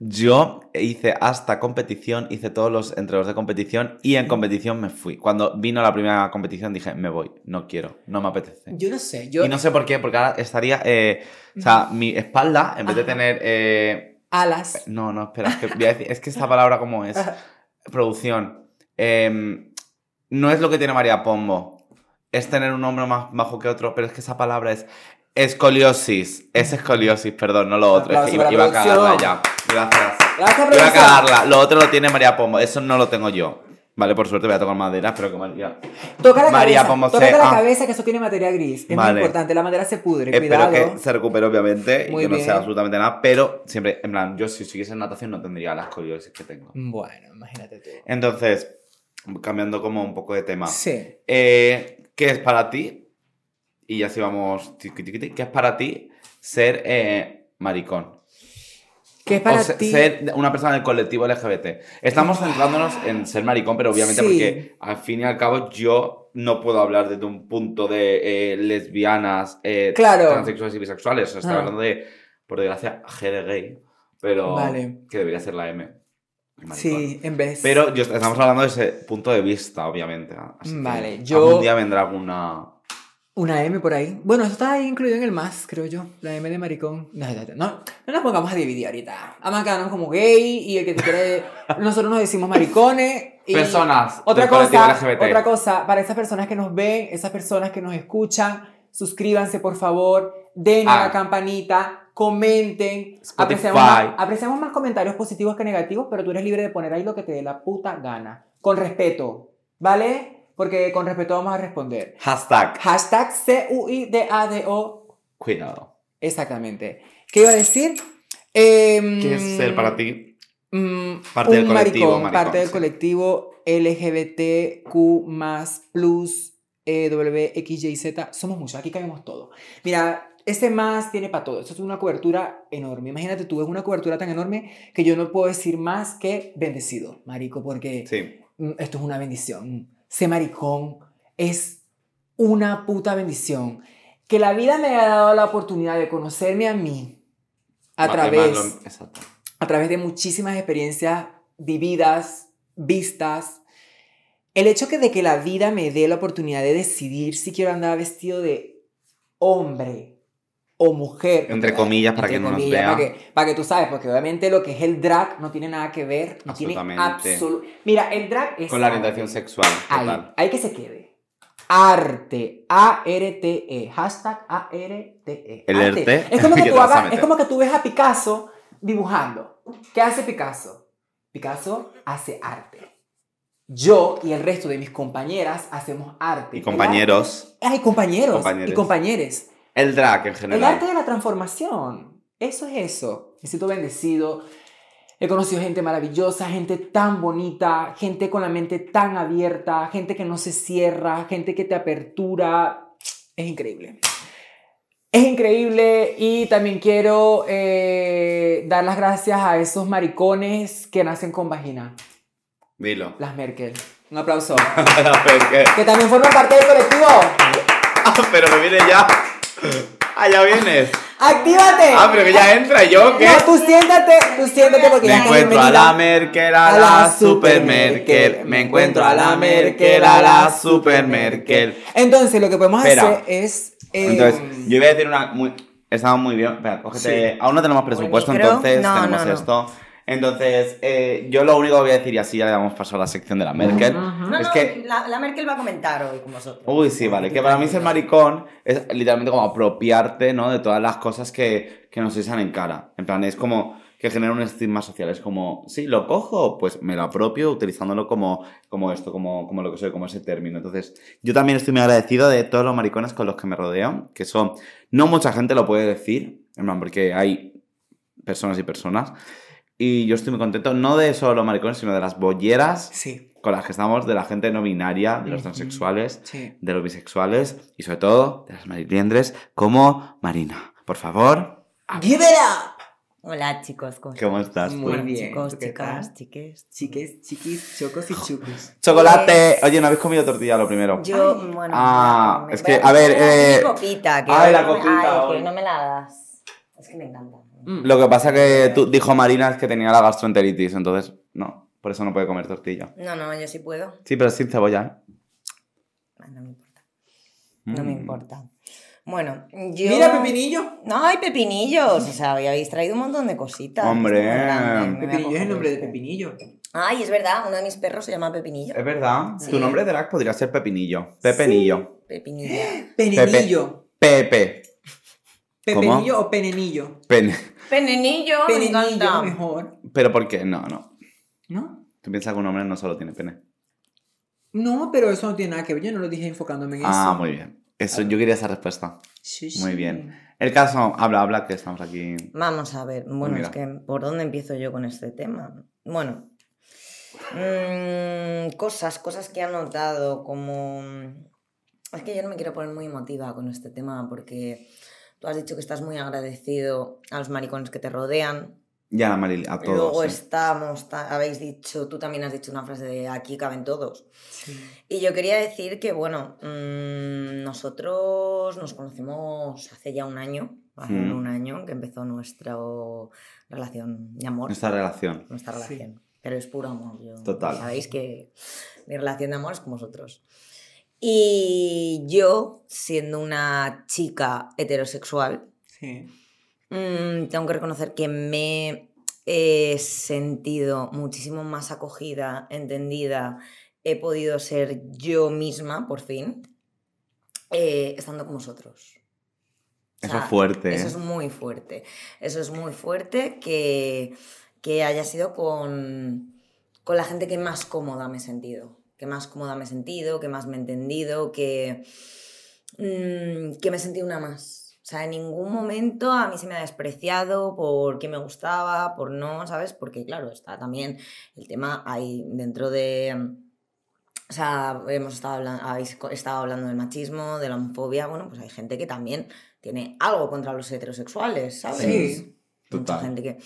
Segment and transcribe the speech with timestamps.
[0.00, 5.16] Yo hice hasta competición, hice todos los entrenos de competición y en competición me fui.
[5.16, 8.70] Cuando vino la primera competición dije, me voy, no quiero, no me apetece.
[8.76, 9.44] Yo no sé, yo...
[9.44, 10.80] Y no sé por qué, porque ahora estaría...
[10.84, 11.24] eh,
[11.56, 13.38] o sea, mi espalda, en vez de tener...
[13.42, 14.84] eh, Alas.
[14.86, 17.18] no, no, espera, es que, voy a decir- es que esta palabra como es...
[17.90, 18.66] producción.
[18.96, 19.72] em,
[20.30, 21.78] no es lo que tiene María Pombo.
[22.30, 24.84] Es tener un hombro más bajo que otro, pero es que esa palabra es
[25.38, 26.48] Escoliosis.
[26.52, 28.12] Es escoliosis, perdón, no lo otro.
[28.24, 29.40] Es que iba, a cagarla ya.
[29.68, 30.12] Gracias.
[30.36, 31.44] Gracias, Iba a cagarla.
[31.44, 32.58] Lo otro lo tiene María Pombo.
[32.58, 33.62] Eso no lo tengo yo.
[33.94, 35.78] Vale, por suerte voy a tocar madera, pero que María.
[36.22, 37.54] Toca la María cabeza, Pombo se- la ah.
[37.54, 38.86] cabeza que eso tiene materia gris.
[38.88, 40.92] Es muy importante, la madera se pudre, Espero cuidado.
[40.94, 44.38] que se recupere, obviamente, Muy y que no sea absolutamente nada, pero siempre, en plan,
[44.38, 46.70] yo si siguiese en natación no tendría la escoliosis que tengo.
[46.74, 47.90] Bueno, imagínate tú.
[48.06, 48.68] Entonces,
[49.42, 51.16] cambiando como un poco de tema, Sí.
[51.26, 53.07] eh, ¿qué es para ti?
[53.90, 58.20] Y así vamos, ¿qué es para ti ser eh, maricón?
[59.24, 59.90] ¿Qué es para o ti?
[59.90, 61.80] ser una persona del colectivo LGBT.
[62.02, 64.26] Estamos centrándonos en ser maricón, pero obviamente Sí.
[64.28, 68.56] porque al fin y al cabo yo no puedo hablar desde un punto de eh,
[68.58, 70.32] lesbianas, eh, Claro.
[70.32, 71.28] transexuales y bisexuales.
[71.30, 71.58] O sea, estoy Ah.
[71.60, 72.06] hablando de,
[72.46, 73.78] por desgracia, G de gay,
[74.20, 74.98] pero Vale.
[75.10, 75.88] que debería ser la M.
[76.74, 77.60] Sí, en vez.
[77.62, 80.36] Pero yo, estamos hablando de ese punto de vista, obviamente.
[80.60, 82.66] Así que Vale, yo- Algún día vendrá alguna...
[83.38, 84.20] Una M por ahí.
[84.24, 86.06] Bueno, eso está ahí incluido en el más, creo yo.
[86.22, 87.08] La M de maricón.
[87.12, 87.66] No, no, no,
[88.04, 89.36] no nos pongamos a dividir ahorita.
[89.44, 91.44] Vamos a quedarnos como gay y el que te quiere.
[91.78, 93.34] Nosotros nos decimos maricones.
[93.46, 97.80] Y Personas Otra cosa, otra cosa, para esas personas que nos ven, esas personas que
[97.80, 101.04] nos escuchan, suscríbanse por favor, den a Ah.
[101.06, 103.20] la campanita, comenten.
[103.36, 107.04] Apreciamos más, apreciamos más comentarios positivos que negativos, pero tú eres libre de poner ahí
[107.04, 108.46] lo que te dé la puta gana.
[108.60, 110.37] Con respeto, ¿vale?
[110.58, 112.16] Porque con respeto vamos a responder.
[112.18, 112.76] Hashtag.
[112.80, 115.16] Hashtag C-U-I-D-A-D-O.
[115.38, 115.94] Cuidado.
[116.20, 117.00] Exactamente.
[117.32, 117.94] ¿Qué iba a decir?
[118.52, 120.36] Em, ¿Qué es ser para ti?
[120.72, 122.72] mm, Parte del colectivo, maricón, maricón, parte del sí.
[122.72, 128.32] colectivo LGBTQ más plus E, W, X, Y, Z.
[128.32, 129.50] Somos muchos, aquí cabemos todo.
[129.84, 131.60] Mira, este más tiene para todo.
[131.60, 133.10] Esto es una cobertura enorme.
[133.10, 137.20] Imagínate tú, es una cobertura tan enorme que yo no puedo decir más que bendecido,
[137.26, 138.40] marico, porque Sí.
[138.56, 139.90] Mm, esto es una bendición.
[140.08, 140.98] Ser maricón
[141.36, 141.82] es
[142.36, 143.82] una puta bendición.
[144.26, 147.22] Que la vida me haya dado la oportunidad de conocerme a mí
[147.96, 148.78] a través,
[149.58, 153.62] a través de muchísimas experiencias vividas, vistas.
[154.54, 157.72] El hecho que de que la vida me dé la oportunidad de decidir si quiero
[157.72, 158.84] andar vestido de
[159.38, 160.17] hombre
[160.80, 161.48] o mujer.
[161.50, 162.94] Entre comillas, para Entre que no nos comillas, vea.
[162.94, 165.68] Para que, para que tú sabes, porque obviamente lo que es el drag no tiene
[165.68, 166.38] nada que ver.
[166.44, 166.74] No tiene
[167.84, 168.70] Mira, el drag es.
[168.70, 168.98] Con la arte.
[168.98, 169.68] orientación sexual.
[169.88, 170.34] Ahí, Total.
[170.36, 171.16] ahí que se quede.
[171.68, 172.64] Arte.
[172.68, 173.90] A-R-T-E.
[173.90, 175.64] Hashtag A-R-T-E.
[175.66, 175.76] El.
[175.80, 176.00] Arte.
[176.00, 179.60] arte Es como, que tú hagas- es como que tú ves a Picasso dibujando.
[179.92, 180.86] ¿Qué hace Picasso?
[181.32, 182.78] Picasso hace arte.
[183.66, 186.56] Yo y el resto de mis compañeras hacemos arte.
[186.56, 187.56] Y compañeros.
[187.60, 188.36] arte- Ay, compañeros.
[188.36, 188.70] Compañeros.
[188.70, 189.50] Y compañeres.
[189.78, 190.74] El drag en El general.
[190.74, 192.22] arte de la transformación.
[192.40, 193.36] Eso es eso.
[193.42, 194.44] Me siento bendecido.
[195.20, 200.24] He conocido gente maravillosa, gente tan bonita, gente con la mente tan abierta, gente que
[200.24, 202.88] no se cierra, gente que te apertura.
[203.36, 204.00] Es increíble.
[205.10, 211.48] Es increíble y también quiero eh, dar las gracias a esos maricones que nacen con
[211.48, 211.94] vagina.
[212.76, 213.14] Dilo.
[213.18, 213.72] Las Merkel.
[214.10, 214.54] Un aplauso.
[215.24, 217.06] pero, que- que también forman parte del colectivo.
[218.32, 219.06] pero me viene ya.
[220.16, 220.90] Ah, ya vienes.
[221.20, 221.92] ¡Actívate!
[221.96, 223.26] Ah, pero que ya entra yo, ¿qué?
[223.26, 227.62] No, tú siéntate, tú siéntate porque Me ya encuentro a la Merkel, a la super
[227.62, 228.40] Merkel.
[228.44, 231.76] Me encuentro a la Merkel, a la super Merkel.
[231.94, 233.02] Entonces, lo que podemos Espera.
[233.08, 233.72] hacer es.
[233.92, 235.54] eh, Entonces, yo iba a decir una muy.
[235.90, 236.52] Estamos muy bien.
[236.52, 237.38] Espera, cógete.
[237.40, 239.34] Aún no tenemos presupuesto, entonces No, tenemos no, no.
[239.34, 239.72] esto.
[240.10, 242.96] Entonces, eh, yo lo único que voy a decir, y así ya le damos paso
[242.96, 244.82] a la sección de la Merkel, No, es no, que.
[244.86, 246.64] la, la Merkel va a comentar hoy con vosotros.
[246.66, 247.30] Uy, sí, vale.
[247.30, 250.50] Que para mí ser maricón es literalmente como apropiarte, ¿no?
[250.50, 252.94] De todas las cosas que, que nos echan en cara.
[252.96, 255.10] En plan, es como que genera un estigma social.
[255.10, 259.62] Es como, sí, lo cojo, pues me lo apropio utilizándolo como, como esto, como, como
[259.62, 260.56] lo que soy, como ese término.
[260.56, 264.10] Entonces, yo también estoy muy agradecido de todos los maricones con los que me rodeo,
[264.14, 264.52] que son,
[264.90, 267.60] no mucha gente lo puede decir, en plan, porque hay
[268.24, 269.12] personas y personas.
[269.80, 273.32] Y yo estoy muy contento, no de solo los maricones, sino de las bolleras Sí,
[273.40, 276.56] con las que estamos, de la gente no binaria, de los transexuales, sí.
[276.60, 280.74] de los bisexuales y sobre todo de las mariliendres como Marina.
[280.84, 281.64] Por favor,
[282.02, 282.72] ¡Give it up!
[283.22, 284.72] Hola chicos, ¿cómo ¿cómo estás?
[284.74, 286.68] Muy bien, chicos, ¿tú qué chicas, chiques.
[286.70, 288.74] Chiques, chiquis, chocos y chucos.
[288.82, 289.58] Chocolate.
[289.62, 291.02] Oye, ¿no habéis comido tortilla lo primero?
[291.04, 291.50] Yo, Ay.
[291.52, 291.74] bueno.
[291.76, 295.36] Ah, es que, a ver, eh, copita, que ay, la no me- copita ay, hoy.
[295.38, 296.42] que no me la das.
[296.78, 297.38] Es que me encanta.
[297.68, 297.84] Mm.
[297.86, 301.92] Lo que pasa que tú, dijo Marina es que tenía la gastroenteritis, entonces no, por
[301.92, 302.94] eso no puede comer tortilla.
[302.96, 303.94] No, no, yo sí puedo.
[304.04, 305.00] Sí, pero sin cebolla.
[306.18, 306.26] ¿eh?
[306.30, 306.84] No me importa.
[307.66, 307.98] No me Mm.
[308.00, 308.44] importa.
[309.04, 309.88] Bueno, yo...
[309.90, 310.80] Mira, Pepinillo.
[310.84, 312.02] No, hay pepinillos.
[312.02, 313.86] O sea, habéis traído un montón de cositas.
[313.86, 314.20] Hombre.
[315.00, 315.76] Pepinillo es el nombre de.
[315.78, 316.36] Pepinillo.
[316.74, 318.74] Ay, es verdad, uno de mis perros se llama Pepinillo.
[318.76, 319.32] Es verdad.
[319.38, 319.50] Sí.
[319.50, 321.16] Tu nombre de drag podría ser Pepinillo.
[321.22, 322.00] Pepinillo.
[322.06, 322.64] Pepinilla.
[322.96, 323.86] Penilillo.
[323.98, 324.62] Pepe.
[325.74, 327.00] ¿Pepinillo o penenillo?
[327.08, 327.34] Pene.
[327.70, 329.22] Penenillo, me Penenillo encanta.
[329.22, 330.44] mejor, ¿Pero por qué?
[330.44, 330.96] No, no.
[331.48, 331.86] ¿no?
[332.00, 333.40] Tú piensas que un hombre no solo tiene pene.
[334.52, 335.82] No, pero eso no tiene nada que ver.
[335.82, 336.90] Yo no lo dije enfocándome en eso.
[336.92, 337.62] Ah, muy bien.
[337.78, 338.98] Eso, yo quería esa respuesta.
[339.22, 339.76] Sí, Muy sí.
[339.76, 340.18] bien.
[340.38, 342.16] El caso, habla, habla, que estamos aquí.
[342.32, 343.48] Vamos a ver, bueno, Mira.
[343.48, 345.64] es que ¿por dónde empiezo yo con este tema?
[345.84, 346.30] Bueno,
[347.34, 350.80] mm, cosas, cosas que he notado como...
[351.92, 354.68] Es que yo no me quiero poner muy emotiva con este tema porque
[355.18, 358.54] tú has dicho que estás muy agradecido a los maricones que te rodean.
[358.90, 359.76] Ya, Maril, a todos.
[359.76, 360.08] Luego sí.
[360.08, 364.06] estamos, ta- habéis dicho, tú también has dicho una frase de aquí caben todos.
[364.30, 364.58] Sí.
[364.88, 370.94] Y yo quería decir que, bueno, mm, nosotros nos conocimos hace ya un año, hace
[370.94, 371.16] Mm.
[371.18, 372.56] un año que empezó nuestra
[373.50, 375.26] relación de amor, Nuestra relación.
[375.28, 375.58] nuestra Sí.
[375.74, 376.00] relación.
[376.22, 377.14] Pero es puro amor, yo.
[377.22, 377.56] Total.
[377.58, 378.32] Sabéis que
[378.86, 380.22] mi relación de amor es con vosotros.
[381.00, 385.48] Y yo, siendo una chica heterosexual,
[385.80, 386.06] Sí.
[386.70, 388.90] Mm, tengo que reconocer que me
[389.26, 393.38] he sentido muchísimo más acogida, entendida,
[393.84, 396.42] he podido ser yo misma, por fin,
[397.50, 398.96] eh, estando con vosotros.
[400.02, 400.74] O Eso es fuerte.
[400.74, 400.88] Eso ¿eh?
[400.88, 401.84] es muy fuerte.
[402.20, 404.14] Eso es muy fuerte que,
[404.60, 406.40] que haya sido con,
[406.84, 408.77] con la gente que más cómoda me he sentido.
[408.98, 411.84] Que más cómoda me he sentido, que más me he entendido, que,
[412.76, 414.68] mm, que me he sentido una más.
[414.82, 418.96] O sea, en ningún momento a mí se me ha despreciado por qué me gustaba,
[418.96, 419.74] por no, ¿sabes?
[419.74, 420.98] Porque claro, está también
[421.36, 423.34] el tema ahí dentro de...
[424.30, 428.06] O sea, hemos estado hablando, habéis estado hablando del machismo, de la homofobia.
[428.06, 429.28] Bueno, pues hay gente que también
[429.60, 432.16] tiene algo contra los heterosexuales, ¿sabes?
[432.16, 432.38] Sí.
[432.70, 433.00] Mucha Total.
[433.02, 433.38] gente que.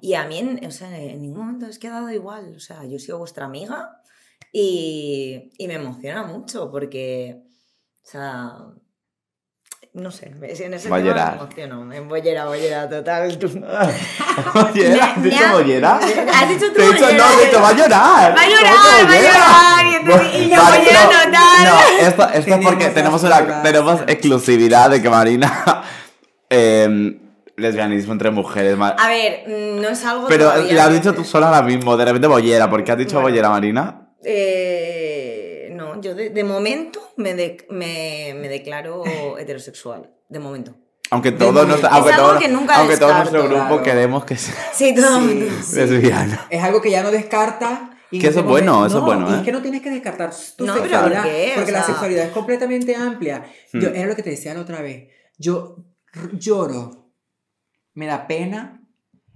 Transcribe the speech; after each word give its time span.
Y 0.00 0.14
a 0.14 0.26
mí, 0.26 0.38
en, 0.38 0.66
o 0.66 0.70
sea, 0.72 0.98
en 0.98 1.22
ningún 1.22 1.46
momento 1.46 1.66
es 1.66 1.78
que 1.78 1.86
ha 1.86 1.92
dado 1.92 2.10
igual. 2.10 2.54
O 2.56 2.60
sea, 2.60 2.84
yo 2.84 2.98
sigo 2.98 3.18
vuestra 3.18 3.46
amiga 3.46 3.97
y, 4.52 5.50
y 5.58 5.68
me 5.68 5.74
emociona 5.74 6.24
mucho 6.24 6.70
porque. 6.70 7.42
O 8.02 8.10
sea. 8.10 8.52
No 9.94 10.10
sé, 10.10 10.26
en 10.26 10.44
ese 10.44 10.66
a 10.66 10.80
tema 10.80 11.00
llorar. 11.00 11.32
me 11.32 11.40
emociono. 11.42 11.84
Me 11.84 12.00
bollera, 12.00 12.44
bollera, 12.46 12.88
total. 12.88 13.36
¿Bollera? 14.54 15.04
¿Has 15.06 15.22
dicho 15.22 15.44
bollera? 15.52 15.96
Has 15.96 16.48
dicho 16.48 16.66
tú 16.72 16.82
bollera. 16.82 17.12
no, 17.16 17.40
he 17.40 17.46
dicho, 17.46 17.60
va 17.60 17.68
a 17.68 17.72
llorar. 17.72 18.36
Va 18.36 18.40
a 18.40 18.44
¿Cómo 18.44 18.56
llorar, 18.56 19.08
va 19.08 19.12
a 19.12 19.20
llorar. 19.22 19.86
Y, 19.86 19.94
entonces- 19.96 20.34
y 20.34 20.50
yo 20.50 20.62
Vale, 20.62 20.78
bollera 20.78 21.04
no, 21.04 21.10
total. 21.10 21.64
No, 21.64 22.06
esto, 22.06 22.28
esto 22.28 22.54
es 22.54 22.64
porque 22.64 22.88
tenemos, 22.90 23.22
una, 23.24 23.62
tenemos 23.62 24.00
exclusividad 24.06 24.90
de 24.90 25.02
que 25.02 25.10
Marina. 25.10 25.82
eh, 26.50 27.18
lesbianismo 27.56 28.12
entre 28.12 28.30
mujeres. 28.30 28.78
A 28.80 29.08
ver, 29.08 29.44
mm, 29.48 29.80
no 29.80 29.88
es 29.88 30.04
algo. 30.04 30.28
Pero 30.28 30.44
todavía 30.44 30.72
le 30.72 30.80
has 30.80 30.92
dicho 30.92 31.14
tú 31.14 31.24
sola 31.24 31.48
ahora 31.48 31.62
mismo, 31.62 31.96
de 31.96 32.04
repente 32.04 32.28
bollera. 32.28 32.70
¿Por 32.70 32.84
qué 32.84 32.92
has 32.92 32.98
dicho 32.98 33.14
Bueno. 33.14 33.28
bollera, 33.30 33.48
Marina? 33.50 34.07
Eh, 34.30 35.70
no, 35.72 36.00
yo 36.00 36.14
de, 36.14 36.30
de 36.30 36.44
momento 36.44 37.00
me, 37.16 37.34
de- 37.34 37.66
me, 37.70 38.34
me 38.34 38.48
declaro 38.48 39.02
heterosexual. 39.38 40.10
De 40.28 40.38
momento. 40.38 40.74
Aunque 41.10 41.30
De 41.30 41.38
todo 41.38 41.52
momento. 41.52 41.68
nuestro, 41.68 41.88
Es 41.88 41.94
aunque 41.94 42.12
todo, 42.14 42.38
que 42.38 42.48
nunca 42.48 42.76
aunque 42.76 42.96
todo 42.98 43.14
nuestro 43.14 43.42
descarto. 43.42 43.48
grupo 43.64 43.82
Claro. 43.82 43.82
queremos 43.82 44.24
que 44.24 44.36
sea 44.36 44.54
Sí, 44.74 44.94
todo. 44.94 45.20
Sí, 45.28 45.48
sí. 45.62 45.76
lesbiano. 45.76 46.38
Es 46.50 46.62
algo 46.62 46.80
que 46.82 46.90
ya 46.90 47.02
no 47.02 47.10
descarta. 47.10 47.98
y 48.10 48.18
Que 48.18 48.28
eso 48.28 48.40
es 48.40 48.44
bueno, 48.46 48.84
eso 48.86 48.96
es 48.98 49.00
no, 49.02 49.06
bueno, 49.06 49.30
y 49.30 49.34
¿eh? 49.34 49.36
es 49.38 49.42
que 49.42 49.52
no 49.52 49.62
tienes 49.62 49.80
que 49.82 49.90
descartar 49.90 50.30
tu 50.56 50.66
No, 50.66 50.74
pero 50.74 50.84
sexualidad. 50.86 51.22
¿por 51.22 51.30
qué? 51.32 51.50
O 51.52 51.54
Porque 51.56 51.72
la 51.72 51.82
sexualidad 51.82 52.24
es 52.26 52.32
completamente 52.32 52.94
amplia. 52.94 53.44
Hmm. 53.72 53.80
Yo, 53.80 53.88
era 53.88 54.06
lo 54.06 54.16
que 54.16 54.22
te 54.22 54.30
decía 54.30 54.52
la 54.54 54.60
otra 54.60 54.82
vez. 54.82 55.08
Yo 55.38 55.84
lloro. 56.32 57.10
Me 57.94 58.06
da 58.06 58.26
pena 58.26 58.82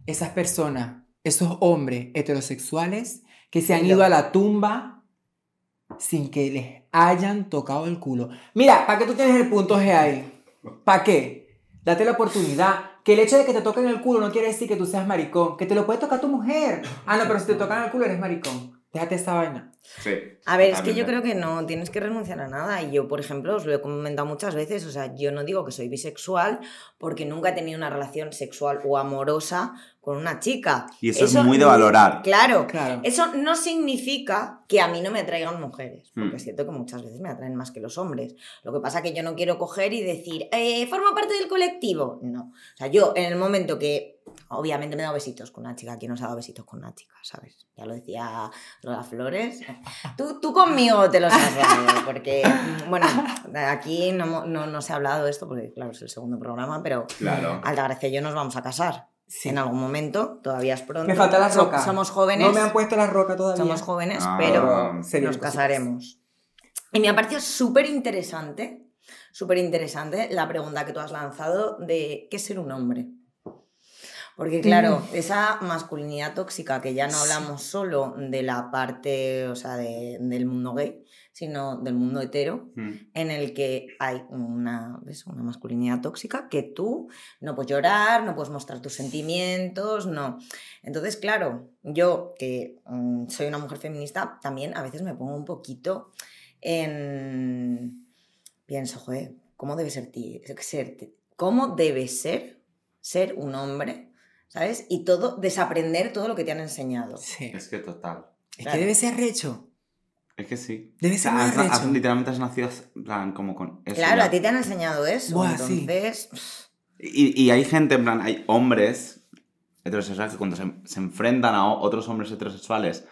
esas 0.06 0.28
personas, 0.30 1.02
esos 1.24 1.56
hombres 1.60 2.08
heterosexuales 2.14 3.22
que 3.52 3.60
se 3.60 3.74
han 3.74 3.84
ido 3.84 4.02
a 4.02 4.08
la 4.08 4.32
tumba 4.32 5.04
sin 5.98 6.30
que 6.30 6.50
les 6.50 6.82
hayan 6.90 7.50
tocado 7.50 7.86
el 7.86 8.00
culo. 8.00 8.30
Mira, 8.54 8.86
¿para 8.86 8.98
qué 8.98 9.04
tú 9.04 9.12
tienes 9.12 9.36
el 9.36 9.50
punto 9.50 9.76
G 9.76 9.94
ahí? 9.94 10.42
¿Para 10.84 11.04
qué? 11.04 11.60
Date 11.84 12.06
la 12.06 12.12
oportunidad. 12.12 12.92
Que 13.04 13.12
el 13.12 13.20
hecho 13.20 13.36
de 13.36 13.44
que 13.44 13.52
te 13.52 13.60
toquen 13.60 13.86
el 13.88 14.00
culo 14.00 14.20
no 14.20 14.32
quiere 14.32 14.48
decir 14.48 14.68
que 14.68 14.76
tú 14.76 14.86
seas 14.86 15.06
maricón. 15.06 15.58
Que 15.58 15.66
te 15.66 15.74
lo 15.74 15.84
puede 15.84 15.98
tocar 15.98 16.18
tu 16.18 16.28
mujer. 16.28 16.80
Ah, 17.04 17.18
no, 17.18 17.24
pero 17.26 17.38
si 17.40 17.46
te 17.46 17.54
tocan 17.56 17.84
el 17.84 17.90
culo 17.90 18.06
eres 18.06 18.18
maricón. 18.18 18.82
Déjate 18.90 19.16
esa 19.16 19.34
vaina. 19.34 19.72
Sí. 19.82 20.12
A 20.46 20.56
ver, 20.56 20.70
es 20.70 20.80
que 20.80 20.94
yo 20.94 21.04
creo 21.04 21.22
que 21.22 21.34
no 21.34 21.66
tienes 21.66 21.90
que 21.90 22.00
renunciar 22.00 22.40
a 22.40 22.48
nada. 22.48 22.82
Y 22.82 22.90
yo, 22.90 23.06
por 23.06 23.20
ejemplo, 23.20 23.56
os 23.56 23.66
lo 23.66 23.74
he 23.74 23.80
comentado 23.80 24.26
muchas 24.26 24.54
veces, 24.54 24.86
o 24.86 24.90
sea, 24.90 25.14
yo 25.14 25.30
no 25.32 25.44
digo 25.44 25.64
que 25.64 25.72
soy 25.72 25.88
bisexual 25.88 26.60
porque 26.98 27.26
nunca 27.26 27.50
he 27.50 27.52
tenido 27.52 27.76
una 27.76 27.90
relación 27.90 28.32
sexual 28.32 28.80
o 28.84 28.98
amorosa 28.98 29.74
con 30.02 30.16
una 30.16 30.40
chica. 30.40 30.88
Y 31.00 31.10
eso 31.10 31.24
es 31.26 31.34
muy 31.44 31.56
de 31.58 31.64
valorar. 31.64 32.22
Claro, 32.22 32.66
Claro. 32.66 33.00
Eso 33.04 33.28
no 33.36 33.54
significa 33.54 34.64
que 34.66 34.80
a 34.80 34.88
mí 34.88 35.00
no 35.00 35.12
me 35.12 35.20
atraigan 35.20 35.60
mujeres, 35.60 36.10
porque 36.12 36.30
Mm. 36.32 36.36
es 36.36 36.42
cierto 36.42 36.64
que 36.66 36.72
muchas 36.72 37.04
veces 37.04 37.20
me 37.20 37.28
atraen 37.28 37.54
más 37.54 37.70
que 37.70 37.78
los 37.80 37.96
hombres. 37.98 38.34
Lo 38.64 38.72
que 38.72 38.80
pasa 38.80 38.98
es 38.98 39.04
que 39.04 39.14
yo 39.14 39.22
no 39.22 39.36
quiero 39.36 39.58
coger 39.58 39.92
y 39.92 40.02
decir, 40.02 40.48
eh, 40.50 40.86
¿forma 40.88 41.14
parte 41.14 41.34
del 41.34 41.46
colectivo? 41.48 42.18
No. 42.22 42.52
O 42.52 42.76
sea, 42.76 42.88
yo 42.88 43.12
en 43.14 43.26
el 43.32 43.38
momento 43.38 43.78
que, 43.78 44.20
obviamente 44.48 44.96
me 44.96 45.02
he 45.02 45.04
dado 45.04 45.14
besitos 45.14 45.52
con 45.52 45.64
una 45.66 45.76
chica, 45.76 45.96
¿quién 45.98 46.10
no 46.10 46.16
se 46.16 46.24
ha 46.24 46.26
dado 46.26 46.36
besitos 46.36 46.64
con 46.64 46.80
una 46.80 46.92
chica? 46.94 47.14
¿Sabes? 47.22 47.68
Ya 47.76 47.84
lo 47.86 47.94
decía 47.94 48.50
Lola 48.82 49.04
Flores. 49.04 49.60
Tú, 50.16 50.40
tú 50.40 50.52
conmigo 50.52 51.08
te 51.10 51.20
los 51.20 51.32
has 51.32 51.54
dado, 51.56 52.04
porque, 52.04 52.42
bueno, 52.88 53.06
aquí 53.68 54.10
no, 54.10 54.46
no, 54.46 54.66
no 54.66 54.82
se 54.82 54.92
ha 54.92 54.96
hablado 54.96 55.24
de 55.26 55.30
esto, 55.30 55.46
porque 55.46 55.72
claro, 55.72 55.92
es 55.92 56.02
el 56.02 56.08
segundo 56.08 56.40
programa, 56.40 56.82
pero 56.82 57.06
Claro. 57.18 57.60
Altagracia 57.62 58.08
y 58.08 58.12
yo 58.14 58.20
nos 58.20 58.34
vamos 58.34 58.56
a 58.56 58.62
casar. 58.62 59.11
Sí. 59.34 59.48
En 59.48 59.56
algún 59.56 59.80
momento, 59.80 60.40
todavía 60.42 60.74
es 60.74 60.82
pronto. 60.82 61.08
Me 61.08 61.14
falta 61.14 61.38
la 61.38 61.50
So- 61.50 61.64
roca. 61.64 61.82
Somos 61.82 62.10
jóvenes. 62.10 62.46
No 62.46 62.52
me 62.52 62.60
han 62.60 62.70
puesto 62.70 62.96
la 62.96 63.06
roca 63.06 63.34
todavía. 63.34 63.56
Somos 63.56 63.80
jóvenes, 63.80 64.18
Ah, 64.26 64.36
pero 64.38 64.92
nos 65.22 65.38
casaremos. 65.38 66.20
Y 66.92 67.00
me 67.00 67.08
ha 67.08 67.14
parecido 67.14 67.40
súper 67.40 67.86
interesante, 67.86 68.86
súper 69.32 69.56
interesante 69.56 70.28
la 70.30 70.46
pregunta 70.48 70.84
que 70.84 70.92
tú 70.92 71.00
has 71.00 71.12
lanzado 71.12 71.78
de 71.78 72.28
qué 72.30 72.36
es 72.36 72.44
ser 72.44 72.58
un 72.58 72.70
hombre. 72.72 73.06
Porque 74.36 74.60
claro, 74.60 75.02
esa 75.14 75.58
masculinidad 75.62 76.34
tóxica, 76.34 76.82
que 76.82 76.92
ya 76.92 77.08
no 77.08 77.16
hablamos 77.16 77.62
solo 77.62 78.14
de 78.18 78.42
la 78.42 78.70
parte, 78.70 79.48
o 79.48 79.56
sea, 79.56 79.76
de- 79.76 80.18
del 80.20 80.44
mundo 80.46 80.74
gay, 80.74 81.01
sino 81.32 81.76
del 81.80 81.94
mundo 81.94 82.20
hetero, 82.20 82.70
Mm. 82.76 82.90
en 83.14 83.30
el 83.30 83.54
que 83.54 83.88
hay 83.98 84.22
una, 84.28 85.00
¿ves? 85.02 85.26
una 85.26 85.42
masculinidad 85.42 86.00
tóxica 86.02 86.48
que 86.50 86.62
tú 86.62 87.08
no 87.40 87.54
puedes 87.54 87.70
llorar, 87.70 88.22
no 88.24 88.34
puedes 88.34 88.50
mostrar 88.50 88.80
tus 88.82 88.92
sentimientos, 88.94 90.06
no. 90.06 90.38
Entonces, 90.82 91.16
claro, 91.16 91.70
yo 91.82 92.34
que 92.38 92.80
mm, 92.86 93.28
soy 93.28 93.46
una 93.46 93.58
mujer 93.58 93.78
feminista, 93.78 94.38
también 94.42 94.76
a 94.76 94.82
veces 94.82 95.02
me 95.02 95.14
pongo 95.14 95.34
un 95.34 95.44
poquito 95.46 96.10
en... 96.60 98.06
Pienso, 98.66 98.98
joder, 99.00 99.34
¿cómo 99.56 99.76
debe 99.76 99.90
ser, 99.90 100.06
ti, 100.06 100.40
ser 100.60 100.96
ti- 100.96 101.14
¿cómo 101.36 101.68
debe 101.76 102.08
ser 102.08 102.60
ser 103.00 103.34
un 103.36 103.54
hombre? 103.54 104.12
¿Sabes? 104.48 104.86
Y 104.88 105.04
todo, 105.04 105.36
desaprender 105.36 106.12
todo 106.12 106.28
lo 106.28 106.34
que 106.34 106.44
te 106.44 106.52
han 106.52 106.60
enseñado. 106.60 107.16
Sí. 107.16 107.50
Es 107.54 107.68
que 107.68 107.78
total. 107.78 108.26
Es 108.56 108.58
Claro. 108.64 108.72
que 108.76 108.80
debe 108.80 108.94
ser 108.94 109.16
recho. 109.16 109.68
Es 110.36 110.46
que 110.46 110.56
sí. 110.56 110.94
Debe 111.00 111.16
O 111.16 111.18
ser 111.18 111.32
sea, 111.32 111.32
muy 111.32 111.42
has- 111.42 111.80
has- 111.80 111.86
literalmente 111.86 112.30
has 112.30 112.38
nacido 112.38 112.68
en 112.96 113.04
plan, 113.04 113.32
como 113.32 113.54
con 113.54 113.82
eso. 113.84 113.96
Claro, 113.96 114.18
ya. 114.18 114.24
a 114.24 114.30
ti 114.30 114.40
te 114.40 114.48
han 114.48 114.56
enseñado 114.56 115.06
eso. 115.06 115.34
Buah, 115.36 115.58
sí. 115.58 115.86
entonces, 115.88 116.70
Y, 116.98 117.40
y 117.42 117.50
hay 117.50 117.64
gente, 117.64 117.96
en 117.96 118.04
plan, 118.04 118.20
hay 118.22 118.44
hombres 118.46 119.28
heterosexuales 119.84 120.32
que 120.32 120.38
cuando 120.38 120.56
se, 120.56 120.72
se 120.84 121.00
enfrentan 121.00 121.54
a 121.54 121.66
otros 121.66 122.08
hombres 122.08 122.30
heterosexuales 122.30 123.06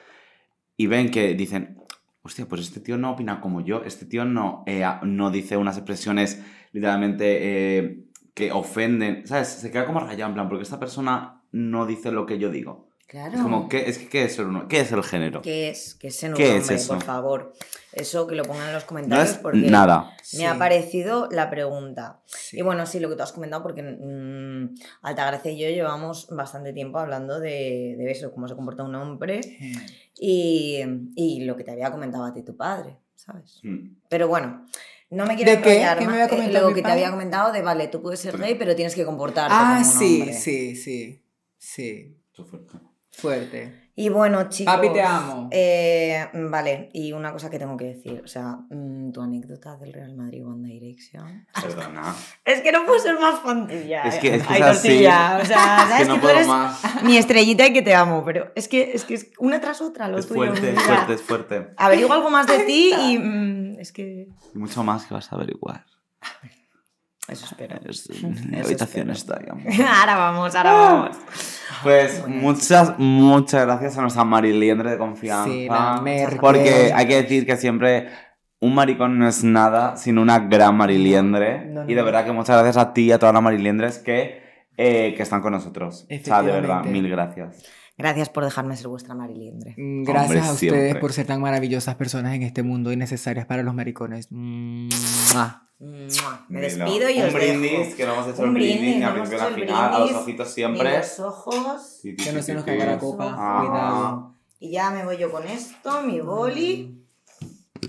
y 0.77 0.87
ven 0.87 1.11
que 1.11 1.35
dicen, 1.35 1.79
hostia, 2.23 2.47
pues 2.47 2.63
este 2.63 2.81
tío 2.81 2.97
no 2.97 3.11
opina 3.13 3.41
como 3.41 3.61
yo, 3.61 3.83
este 3.85 4.07
tío 4.07 4.25
no, 4.25 4.63
eh, 4.67 4.85
no 5.03 5.31
dice 5.31 5.57
unas 5.57 5.77
expresiones 5.77 6.41
literalmente 6.73 7.79
eh, 7.79 8.05
que 8.35 8.53
ofenden, 8.53 9.27
¿sabes? 9.27 9.49
Se 9.49 9.71
queda 9.71 9.85
como 9.87 10.01
rayado 10.01 10.29
en 10.31 10.35
plan, 10.35 10.49
porque 10.49 10.63
esta 10.63 10.79
persona 10.79 11.43
no 11.53 11.85
dice 11.87 12.13
lo 12.13 12.25
que 12.27 12.39
yo 12.39 12.51
digo. 12.51 12.89
Claro. 13.11 13.35
Es 13.35 13.43
como, 13.43 13.69
¿qué 13.69 13.89
es, 13.89 13.99
¿qué 13.99 14.23
es, 14.25 14.39
el, 14.39 14.69
¿qué 14.69 14.81
es 14.81 14.93
el 14.93 15.03
género? 15.03 15.43
¿Qué 15.43 15.69
es? 15.71 15.97
¿Qué 15.97 16.07
es 16.09 16.23
en 16.23 16.31
un 16.31 16.37
¿Qué 16.37 16.55
es 16.57 16.61
hombre, 16.63 16.77
eso? 16.77 16.95
por 16.95 17.03
favor? 17.03 17.53
Eso 17.93 18.29
que 18.29 18.37
lo 18.37 18.45
pongan 18.45 18.69
en 18.69 18.75
los 18.75 18.85
No 18.85 18.89
comentarios 18.89 19.31
es 19.31 19.39
porque 19.39 19.69
nada. 19.69 20.13
me 20.39 20.47
ha 20.47 20.57
parecido 20.57 21.29
la 21.33 21.51
pregunta. 21.51 22.21
Sí. 22.27 22.59
Y 22.59 22.63
bueno, 22.63 22.87
sí, 22.87 23.01
lo 23.01 23.09
que 23.09 23.17
tú 23.17 23.25
has 23.25 23.33
comentado, 23.33 23.65
porque 23.65 23.83
mm, 23.83 24.77
Altagracia 25.03 25.51
y 25.51 25.59
yo 25.59 25.69
llevamos 25.71 26.29
bastante 26.31 26.73
tiempo 26.73 27.01
hablando 27.01 27.41
de, 27.41 27.97
de 27.99 28.11
eso, 28.13 28.31
cómo 28.33 28.47
se 28.47 28.55
comporta 28.55 28.85
un 28.85 28.95
hombre 28.95 29.41
Eh, 29.41 29.73
y, 30.17 30.85
y 31.17 31.41
lo 31.45 31.57
que 31.57 31.65
te 31.65 31.73
había 31.73 31.91
comentado 31.91 32.25
a 32.27 32.33
ti 32.33 32.43
tu 32.45 32.57
padre, 32.57 32.97
¿sabes? 33.17 33.59
Mm. 33.65 33.97
Pero 34.09 34.29
bueno, 34.29 34.67
no 35.11 35.27
me 35.27 35.35
quiero 35.35 35.51
¿De 35.51 35.61
qué? 35.63 35.71
enrollar 35.83 35.99
¿Qué 35.99 36.07
me 36.07 36.13
más. 36.17 36.31
había 36.33 36.47
Eh, 36.47 36.53
Lo 36.53 36.73
que 36.73 36.83
te 36.83 36.93
había 36.93 37.11
comentado 37.11 37.51
de, 37.53 37.61
vale, 37.63 37.89
tú 37.89 38.01
puedes 38.03 38.21
ser 38.21 38.39
gay, 38.39 38.55
pero 38.55 38.77
tienes 38.77 38.95
que 38.95 39.05
comportarte 39.05 39.53
Ah, 39.53 39.79
como 39.83 39.93
un 39.95 39.99
sí, 39.99 40.21
hombre. 40.21 40.35
sí, 40.35 40.77
sí. 40.77 41.25
Sí. 41.59 42.17
Fuerte. 43.13 43.91
Y 43.97 44.09
bueno, 44.09 44.49
chicos. 44.49 44.73
Papi, 44.75 44.93
te 44.95 45.03
amo. 45.03 45.49
eh, 45.51 46.27
vale, 46.33 46.89
y 46.95 47.13
una 47.13 47.33
cosa 47.33 47.51
que 47.51 47.59
tengo 47.59 47.77
que 47.77 47.87
decir. 47.87 48.23
O 48.25 48.29
sea, 48.29 48.57
mm, 48.71 49.11
tu 49.13 49.21
anécdota 49.21 49.77
del 49.77 49.93
Real 49.93 50.15
Madrid 50.17 50.47
One 50.47 50.67
Direction. 50.67 51.47
Perdona. 51.61 52.15
Es 52.47 52.63
que 52.63 52.73
no 52.73 52.87
puedo 52.87 52.99
ser 52.99 53.19
más 53.21 53.41
fantilla. 53.41 54.05
Es 54.05 54.15
eh. 54.15 54.19
que- 54.21 54.35
es 54.37 54.47
que 54.47 54.55
Ay, 54.55 54.61
es 54.63 54.67
así. 54.69 54.89
tortilla, 54.89 55.39
O 55.43 55.45
sea, 55.45 55.57
Es 55.83 55.89
sabes 55.91 55.97
que 55.99 56.03
que, 56.05 56.09
no 56.09 56.15
tú 56.15 56.21
puedo 56.23 56.35
eres 56.35 56.47
más. 56.49 57.03
mi 57.03 57.17
estrellita 57.19 57.67
y 57.67 57.73
que 57.75 57.83
te 57.83 57.95
amo, 57.95 58.25
pero 58.25 58.53
es 58.55 58.69
que 58.69 58.93
es, 58.95 59.05
que 59.05 59.15
es 59.15 59.31
una 59.39 59.61
tras 59.61 59.83
otra 59.83 60.09
lo 60.09 60.19
Es 60.19 60.27
tuyo. 60.29 60.47
fuerte, 60.47 60.71
es 60.73 60.83
fuerte, 60.83 61.13
es 61.15 61.23
fuerte. 61.23 61.67
Averiguo 61.77 62.13
algo 62.15 62.31
más 62.31 62.47
de 62.47 62.61
ti 62.61 62.93
y 62.97 63.19
mm, 63.19 63.81
es 63.81 63.93
que 63.93 64.29
Y 64.55 64.59
mucho 64.59 64.83
más 64.83 65.05
que 65.05 65.13
vas 65.15 65.31
a 65.31 65.37
averiguar. 65.37 65.85
Eso 67.31 67.47
espero. 67.47 67.77
Es, 67.85 68.11
Eso 68.11 68.27
habitación 68.65 69.11
espero. 69.11 69.13
está 69.13 69.53
amor. 69.53 69.63
ahora 70.01 70.17
vamos, 70.17 70.55
ahora 70.55 70.73
vamos. 70.73 71.17
Pues 71.83 72.27
muchas, 72.27 72.99
muchas 72.99 73.67
gracias 73.67 73.97
a 73.97 74.03
nuestra 74.03 74.25
Mariliendre 74.25 74.91
de 74.91 74.99
confianza. 74.99 75.51
Sí, 75.51 75.67
la. 75.67 76.03
Porque 76.41 76.93
hay 76.95 77.07
que 77.07 77.23
decir 77.23 77.47
que 77.47 77.57
siempre 77.57 78.09
un 78.61 78.75
maricón 78.75 79.19
no 79.19 79.27
es 79.27 79.43
nada 79.43 79.97
sin 79.97 80.19
una 80.19 80.39
gran 80.41 80.77
Mariliendre. 80.77 81.65
No, 81.67 81.85
no, 81.85 81.91
y 81.91 81.95
de 81.95 82.03
verdad 82.03 82.25
que 82.25 82.33
muchas 82.33 82.57
gracias 82.57 82.77
a 82.77 82.93
ti 82.93 83.03
y 83.05 83.13
a 83.13 83.19
todas 83.19 83.35
las 83.35 83.43
Mariliendres 83.43 83.99
que, 83.99 84.43
eh, 84.77 85.15
que 85.17 85.23
están 85.23 85.41
con 85.41 85.53
nosotros. 85.53 86.07
O 86.11 86.25
sea, 86.25 86.43
de 86.43 86.53
verdad, 86.53 86.85
mil 86.85 87.09
gracias. 87.09 87.65
Gracias 88.01 88.29
por 88.31 88.45
dejarme 88.45 88.77
ser 88.77 88.89
vuestra 88.89 89.15
Mariliendre. 89.15 89.75
Mm, 89.77 90.05
Gracias 90.05 90.31
Hombre, 90.31 90.41
a 90.41 90.53
ustedes 90.53 90.71
siempre. 90.83 91.01
por 91.01 91.13
ser 91.13 91.27
tan 91.27 91.41
maravillosas 91.41 91.95
personas 91.97 92.35
en 92.35 92.43
este 92.43 92.63
mundo 92.63 92.91
y 92.93 92.97
necesarias 92.97 93.47
para 93.47 93.63
los 93.63 93.75
maricones. 93.75 94.29
Mua. 94.31 95.67
Mua. 95.79 96.47
Me 96.49 96.61
Dilo. 96.61 96.85
despido 96.87 97.11
y 97.11 97.21
un 97.21 97.27
os 97.29 97.33
brindis, 97.35 97.71
dejo. 97.79 97.97
que 97.97 98.07
no 98.07 98.13
hemos 98.15 98.29
hecho 98.29 98.43
Un 98.43 98.49
el 98.49 98.55
brindis, 98.55 98.97
hemos 99.03 99.13
principio 99.29 99.49
el 99.49 99.55
final, 99.55 99.95
a 99.95 99.99
los 100.01 100.13
ojitos 100.13 100.49
siempre. 100.53 100.99
los 100.99 101.21
ojos. 101.21 101.99
Sí, 102.03 102.11
sí, 102.11 102.17
Que 102.17 102.23
sí, 102.25 102.33
no 102.37 102.43
se 102.43 102.55
nos 102.55 102.65
caiga 102.65 102.87
la 102.87 102.99
copa. 102.99 103.35
Ah. 103.37 103.61
Cuidado. 103.67 104.35
Y 104.61 104.71
ya 104.73 104.91
me 104.91 105.05
voy 105.05 105.17
yo 105.17 105.31
con 105.31 105.47
esto, 105.47 106.03
mi 106.03 106.21
boli. 106.21 106.97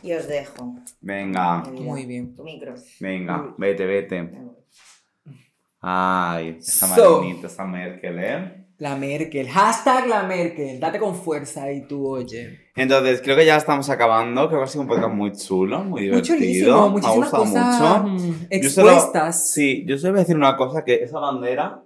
Y 0.04 0.14
os 0.14 0.26
dejo. 0.28 0.76
Venga. 1.02 1.64
Muy 1.66 2.06
bien. 2.06 2.34
Tu 2.34 2.44
micro. 2.44 2.76
venga, 3.02 3.54
vete, 3.58 3.86
vete. 3.86 4.32
Ay, 5.82 6.58
esa 6.60 6.96
So. 6.96 7.22
Marinita, 7.22 7.48
esa 7.48 7.66
Merkel, 7.66 8.20
¿eh? 8.20 8.61
La 8.82 8.96
Merkel. 8.96 9.48
Hashtag 9.48 10.08
la 10.08 10.24
Merkel. 10.24 10.80
Date 10.80 10.98
con 10.98 11.14
fuerza 11.16 11.72
y 11.72 11.82
tú, 11.88 12.08
oye. 12.08 12.72
Entonces, 12.76 13.22
creo 13.22 13.36
que 13.38 13.46
ya 13.46 13.56
estamos 13.58 13.88
acabando. 13.92 14.48
Creo 14.48 14.60
que 14.60 14.64
ha 14.64 14.68
sido 14.68 14.82
un 14.82 14.88
podcast 14.88 15.14
muy 15.14 15.32
chulo, 15.34 15.80
muy 15.84 15.90
Muy 15.90 16.02
divertido. 16.02 16.36
chulísimo. 16.36 16.72
Me 16.82 16.88
ha 16.88 16.90
Muchísimas 16.90 17.32
gustado 17.32 17.44
cosas 17.44 18.02
mucho. 18.02 18.08
mm, 18.10 18.48
Yo 18.64 18.70
solo- 18.72 18.92
expuestas. 18.92 19.52
sí, 19.52 19.86
yo 19.88 19.98
solo 20.00 20.14
voy 20.14 20.20
a 20.20 20.24
decir 20.24 20.36
una 20.36 20.58
cosa, 20.58 20.84
que 20.84 20.96
esa 20.96 21.20
bandera 21.20 21.84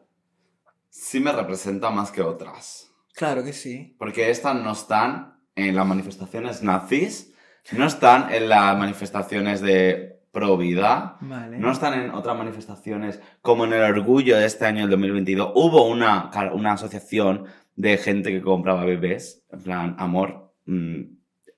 sí 0.89 1.19
me 1.19 1.33
representa 1.33 1.89
más 1.89 2.11
que 2.11 2.21
otras. 2.21 2.89
Claro 3.13 3.43
que 3.43 3.51
sí. 3.51 3.93
Porque 3.99 4.29
estas 4.29 4.55
no 4.55 4.71
están 4.71 5.35
en 5.55 5.75
las 5.75 5.85
manifestaciones 5.85 6.63
nazis, 6.63 7.33
no 7.73 7.87
están 7.87 8.33
en 8.33 8.47
las 8.47 8.77
manifestaciones 8.77 9.59
de 9.59 10.14
pro 10.35 10.57
vida, 10.57 11.15
Vale. 11.21 11.57
no 11.57 11.71
están 11.71 11.93
en 11.99 12.11
otras 12.11 12.37
manifestaciones 12.37 13.21
como 13.41 13.63
en 13.65 13.73
el 13.73 13.81
orgullo 13.81 14.37
de 14.37 14.45
este 14.45 14.65
año, 14.65 14.83
el 14.83 14.89
2022. 14.91 15.53
Hubo 15.55 15.87
una, 15.87 16.29
una 16.53 16.73
asociación 16.73 17.45
de 17.75 17.97
gente 17.97 18.31
que 18.31 18.41
compraba 18.41 18.83
bebés, 18.85 19.43
en 19.51 19.61
plan, 19.63 19.95
amor, 19.97 20.51
mm, 20.65 21.01